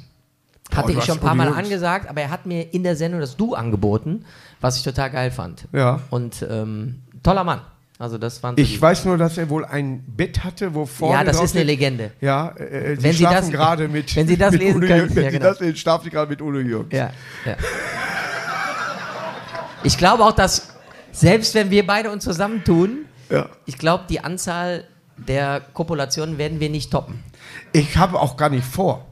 [0.76, 3.20] Hatte du ich schon ein paar Mal angesagt, aber er hat mir in der Sendung
[3.20, 4.24] das Du angeboten,
[4.62, 5.68] was ich total geil fand.
[5.74, 6.00] Ja.
[6.10, 7.62] Und ähm, toller Mann.
[8.02, 11.18] Also das waren so Ich weiß nur, dass er wohl ein Bett hatte, wo vorne.
[11.20, 12.12] Ja, das ist eine Legende.
[12.20, 14.16] Ja, äh, sie Wenn Sie das- gerade mit.
[14.16, 15.16] wenn Sie das lesen Udo können.
[15.16, 15.50] Wenn ja, Sie genau.
[15.52, 16.92] das lesen, schlafen Sie gerade mit Udo Jürgens.
[16.92, 17.12] Ja,
[17.46, 17.56] ja.
[19.84, 20.70] Ich glaube auch, dass
[21.12, 23.50] selbst wenn wir beide uns zusammentun, Ja.
[23.66, 24.86] ich glaube, die Anzahl
[25.18, 27.24] der Kopulationen werden wir nicht toppen.
[27.74, 29.06] Ich habe auch gar nicht vor.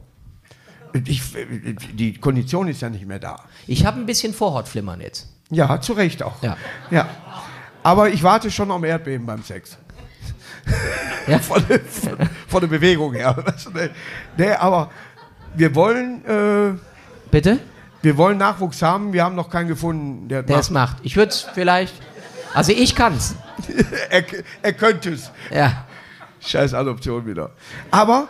[1.06, 1.22] Ich,
[1.94, 3.44] die Kondition ist ja nicht mehr da.
[3.68, 5.28] Ich habe ein bisschen Vorhautflimmern jetzt.
[5.50, 6.42] Ja, zu Recht auch.
[6.42, 6.56] Ja.
[6.90, 7.08] ja.
[7.82, 9.76] Aber ich warte schon am Erdbeben beim Sex.
[11.26, 11.38] Ja.
[11.40, 12.16] Von, der- von,
[12.48, 13.36] von der Bewegung her.
[13.74, 13.90] Ne?
[14.36, 14.90] Nee, aber
[15.54, 16.78] wir wollen, äh,
[17.30, 17.58] Bitte?
[18.02, 19.12] wir wollen Nachwuchs haben.
[19.12, 20.98] Wir haben noch keinen gefunden, der, es macht.
[21.02, 21.94] Ich würde es vielleicht.
[22.54, 23.34] Also ich kann's.
[24.10, 24.24] er,
[24.62, 25.30] er könnte es.
[25.50, 25.84] Ja.
[26.40, 27.50] Scheiß Adoption wieder.
[27.90, 28.28] Aber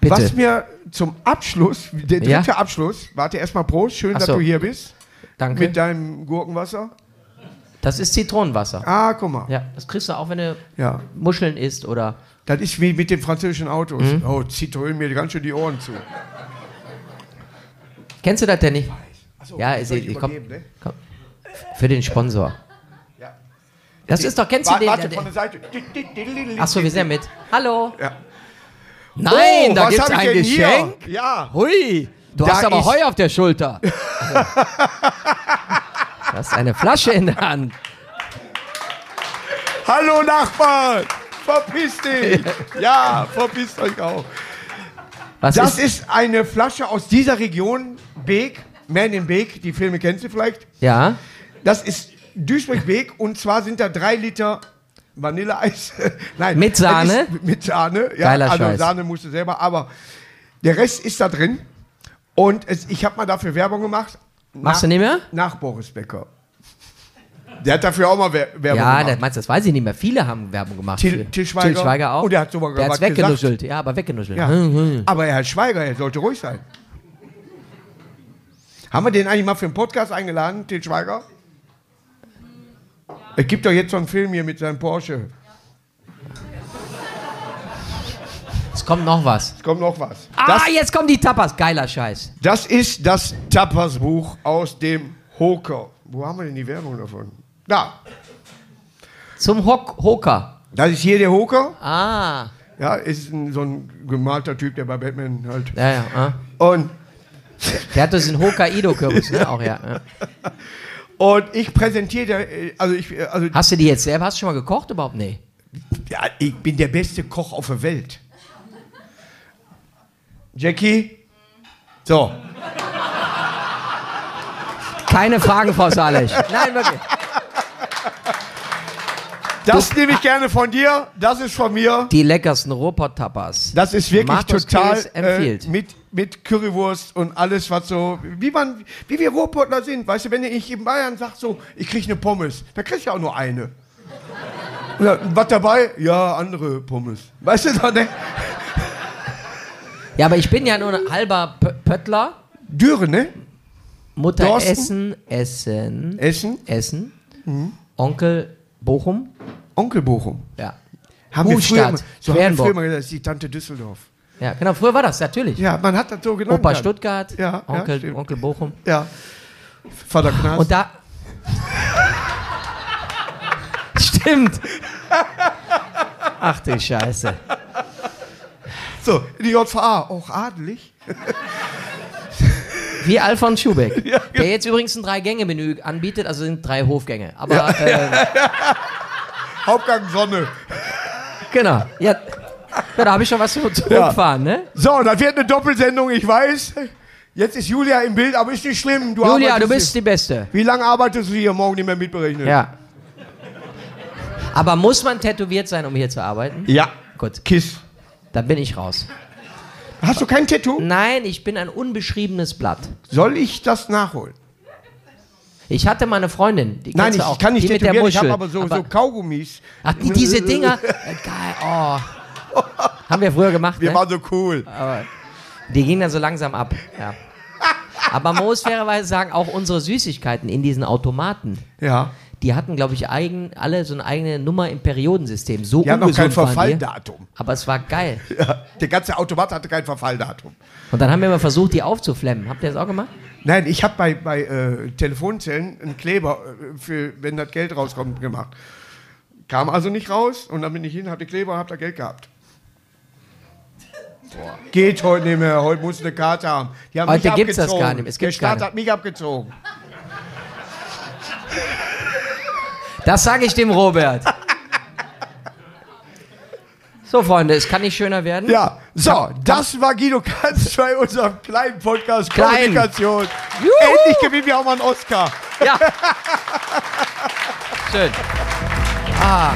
[0.00, 0.14] Bitte.
[0.14, 2.38] was mir zum Abschluss, der Ja?
[2.40, 4.34] dritte Abschluss, warte erstmal Prost, schön, Ach dass so.
[4.34, 4.94] du hier bist.
[5.36, 5.60] Danke.
[5.60, 6.90] Mit deinem Gurkenwasser.
[7.88, 8.82] Das ist Zitronenwasser.
[8.86, 9.46] Ah, guck mal.
[9.48, 11.00] Ja, das kriegst du auch, wenn du Ja.
[11.14, 12.16] Muscheln isst oder.
[12.44, 14.02] Das ist wie mit den französischen Autos.
[14.02, 14.22] Mhm.
[14.26, 15.92] Oh, Citroën mir ganz schön die Ohren zu.
[18.22, 18.90] Kennst du das denn nicht?
[19.38, 20.64] Achso, Ja, ist, soll ich komm, übergeben, ne?
[20.82, 20.92] komm.
[21.76, 22.52] Für den Sponsor.
[23.18, 23.32] Ja.
[24.06, 24.88] Das ist doch, kennst du den?
[24.88, 25.58] Warte, von der Seite.
[26.58, 27.22] Achso, wir sind ja mit.
[27.50, 27.94] Hallo.
[27.98, 28.12] Ja.
[29.14, 30.94] Nein, Oh, da gibt's ich ein Geschenk.
[31.06, 31.12] Hier?
[31.14, 31.50] Ja.
[31.54, 33.80] Hui, du Da hast aber Heu auf der Schulter.
[36.38, 37.72] du hast eine Flasche in der Hand.
[39.86, 41.04] Hallo Nachbarn,
[41.44, 42.40] verpiss dich.
[42.80, 44.24] Ja, verpisst euch auch.
[45.40, 49.98] Was Das ist, ist eine Flasche aus dieser Region, Beek, Man in Beek, die Filme
[49.98, 50.66] kennst du vielleicht.
[50.80, 51.16] Ja,
[51.64, 54.60] Das ist Duisburg-Beek und zwar sind da drei Liter
[55.16, 55.92] Vanilleeis.
[56.38, 56.58] Nein.
[56.58, 57.26] Mit Sahne?
[57.42, 58.10] Mit Sahne.
[58.16, 58.78] Ja, Geiler also Scheiß.
[58.78, 59.90] Sahne musst du selber, aber
[60.62, 61.58] der Rest ist da drin.
[62.36, 64.18] Und es, ich habe mal dafür Werbung gemacht.
[64.62, 65.18] Machst du nicht mehr?
[65.32, 66.26] Nach Boris Becker.
[67.64, 69.12] Der hat dafür auch mal Wer- Werbung Ja, gemacht.
[69.14, 69.94] das, meinst du, das weiß ich nicht mehr.
[69.94, 71.00] Viele haben Werbung gemacht.
[71.00, 71.68] Til- Til Schweiger.
[71.74, 72.22] Til Schweiger auch.
[72.22, 73.16] Und der hat sogar der hat's was gesagt.
[73.18, 73.62] weggenuschelt.
[73.62, 74.38] Ja, aber weggenuschelt.
[74.38, 74.48] Ja.
[74.48, 75.02] Hm, hm.
[75.06, 76.60] Aber Herr Schweiger, er sollte ruhig sein.
[78.92, 81.22] Haben wir den eigentlich mal für einen Podcast eingeladen, Til Schweiger?
[83.36, 85.26] Es gibt doch jetzt so einen Film hier mit seinem Porsche.
[88.78, 89.54] Es kommt noch was.
[89.56, 90.28] Es kommt noch was.
[90.36, 91.56] Ah, Das, jetzt kommen die Tapas.
[91.56, 92.32] Geiler Scheiß.
[92.40, 95.90] das ist das Tapas-Buch aus dem Hoker.
[96.04, 97.32] Wo haben wir denn die Werbung davon?
[97.66, 97.94] Da.
[99.36, 100.60] Zum Hock Hoker.
[100.72, 101.72] Das ist hier der Hoker.
[101.82, 102.50] Ah.
[102.78, 105.72] Ja, ist ein, so ein gemalter Typ, der bei Batman halt.
[105.76, 106.04] Ja, ja.
[106.14, 106.64] Ah.
[106.64, 106.90] Und,
[107.96, 109.48] Der hat diesen Hokkaido-Kürbis, ne?
[109.48, 109.80] Auch, ja.
[109.84, 110.00] ja.
[111.18, 112.46] und ich präsentiere,
[112.78, 114.26] also ich, also Hast du die jetzt selber?
[114.26, 115.16] Hast du schon mal gekocht überhaupt?
[115.16, 115.40] Nee.
[116.08, 118.20] Ja, ich bin der beste Koch auf der Welt.
[120.58, 121.16] Jackie?
[122.02, 122.32] So.
[125.06, 126.32] Keine Fragen, Frau Salech.
[126.50, 127.00] Nein, wirklich.
[129.64, 131.06] Das nehme ich gerne von dir.
[131.18, 132.08] Das ist von mir.
[132.10, 133.72] Die leckersten Ruhrpott-Tapas.
[133.72, 138.84] Das ist wirklich Markus total äh, mit, mit Currywurst und alles, was so, wie man,
[139.06, 140.08] wie wir Ruhrpottler sind.
[140.08, 143.08] Weißt du, wenn ich in Bayern sag so, ich kriege eine Pommes, dann krieg ich
[143.08, 143.70] auch nur eine.
[144.98, 145.92] Ja, was dabei?
[145.98, 147.20] Ja, andere Pommes.
[147.42, 148.08] Weißt du doch, ne?
[150.18, 152.34] Ja, aber ich bin ja nur ein halber Pö Pöttler.
[152.68, 153.28] Dürre, ne?
[154.14, 155.14] Mutter Dorsten?
[155.28, 156.58] Essen, Essen, Essen.
[156.66, 157.12] Essen.
[157.96, 159.30] Onkel Bochum.
[159.76, 160.42] Onkel Bochum.
[160.58, 160.74] Ja.
[161.32, 163.48] Haben wir früher, Hustadt, immer- so haben wir früher mal gesagt, das ist die Tante
[163.48, 163.98] Düsseldorf.
[164.40, 164.74] Ja, genau.
[164.74, 165.58] Früher war das, natürlich.
[165.58, 166.58] Ja, man hat das so genannt.
[166.60, 166.80] Opa dann.
[166.80, 168.16] Stuttgart, Ja, ja, Onkel, stimmt.
[168.16, 168.72] Onkel Bochum.
[168.86, 169.06] Ja.
[170.08, 170.60] Vater Knast.
[170.60, 170.90] Und da.
[173.98, 174.60] Stimmt.
[176.40, 177.34] Ach du Scheiße.
[179.08, 180.92] So, die JVA, auch adelig.
[183.06, 183.94] Wie Alfons Schubeck.
[184.04, 184.18] genau.
[184.36, 187.32] Der jetzt übrigens ein Drei-Gänge-Menü anbietet, also sind drei Hofgänge.
[187.38, 188.26] Aber äh,
[189.66, 190.46] Hauptgang Sonne.
[191.52, 191.86] genau.
[192.00, 192.16] Ja,
[192.98, 194.64] Ja, da habe ich schon was zu zurückfahren, ne?
[194.74, 196.74] So, das wird eine Doppelsendung, ich weiß.
[197.34, 199.14] Jetzt ist Julia im Bild, aber ist nicht schlimm.
[199.14, 200.48] Du Julia, du bist die Beste.
[200.52, 201.54] Wie lange arbeitest du hier?
[201.54, 202.46] Morgen nicht mehr mitberechnet.
[202.46, 202.74] Ja.
[204.52, 206.64] Aber muss man tätowiert sein, um hier zu arbeiten?
[206.66, 206.88] Ja.
[207.16, 207.80] Gut, Kiss.
[208.32, 209.06] Dann bin ich raus.
[210.02, 210.78] Hast du kein Tattoo?
[210.80, 212.78] Nein, ich bin ein unbeschriebenes Blatt.
[213.10, 214.34] Soll ich das nachholen?
[215.70, 218.16] Ich hatte mal eine Freundin, die Nein, ich auch, kann nicht die mit der ich
[218.16, 219.60] habe aber so, Aber- so Kaugummis.
[219.82, 220.78] Ach, die, diese Dinger.
[220.82, 221.98] Äh, geil, oh.
[223.10, 223.94] Haben wir früher gemacht, Wir ne?
[223.96, 224.64] waren so cool.
[224.66, 225.04] Aber
[225.68, 226.74] die gingen dann so langsam ab.
[226.98, 227.12] Ja.
[228.10, 232.12] Aber man muss fairerweise sagen, auch unsere Süßigkeiten in diesen Automaten, Ja.
[232.42, 235.64] Die hatten, glaube ich, eigen, alle so eine eigene Nummer im Periodensystem.
[235.64, 236.30] So Die haben noch kein.
[236.30, 237.26] Verfalldatum.
[237.34, 238.20] Aber es war geil.
[238.38, 238.64] Ja.
[238.80, 240.54] Der ganze Automat hatte kein Verfalldatum.
[240.92, 242.48] Und dann haben wir mal versucht, die aufzuflemmen.
[242.48, 243.08] Habt ihr das auch gemacht?
[243.42, 248.20] Nein, ich habe bei, bei äh, Telefonzellen einen Kleber, äh, für, wenn das Geld rauskommt,
[248.20, 248.56] gemacht.
[249.48, 251.96] Kam also nicht raus und dann bin ich hin, hab die Kleber, hab da Geld
[251.96, 252.28] gehabt.
[254.36, 254.58] Boah.
[254.70, 256.68] Geht heute nicht mehr, heute muss eine Karte haben.
[256.92, 259.52] Die haben Heute mich gibt's das gar nicht mehr, es Der Staat hat mich abgezogen.
[263.08, 264.22] Das sage ich dem Robert.
[267.04, 268.50] So, Freunde, es kann nicht schöner werden.
[268.50, 272.74] Ja, so, das war Guido Kanz bei unserem kleinen Podcast Klein.
[272.74, 273.26] Kommunikation.
[273.60, 273.70] Juhu.
[273.80, 275.32] Endlich gewinnen wir auch mal einen Oscar.
[275.64, 275.78] Ja.
[277.92, 278.10] Schön.
[279.22, 279.54] Ah.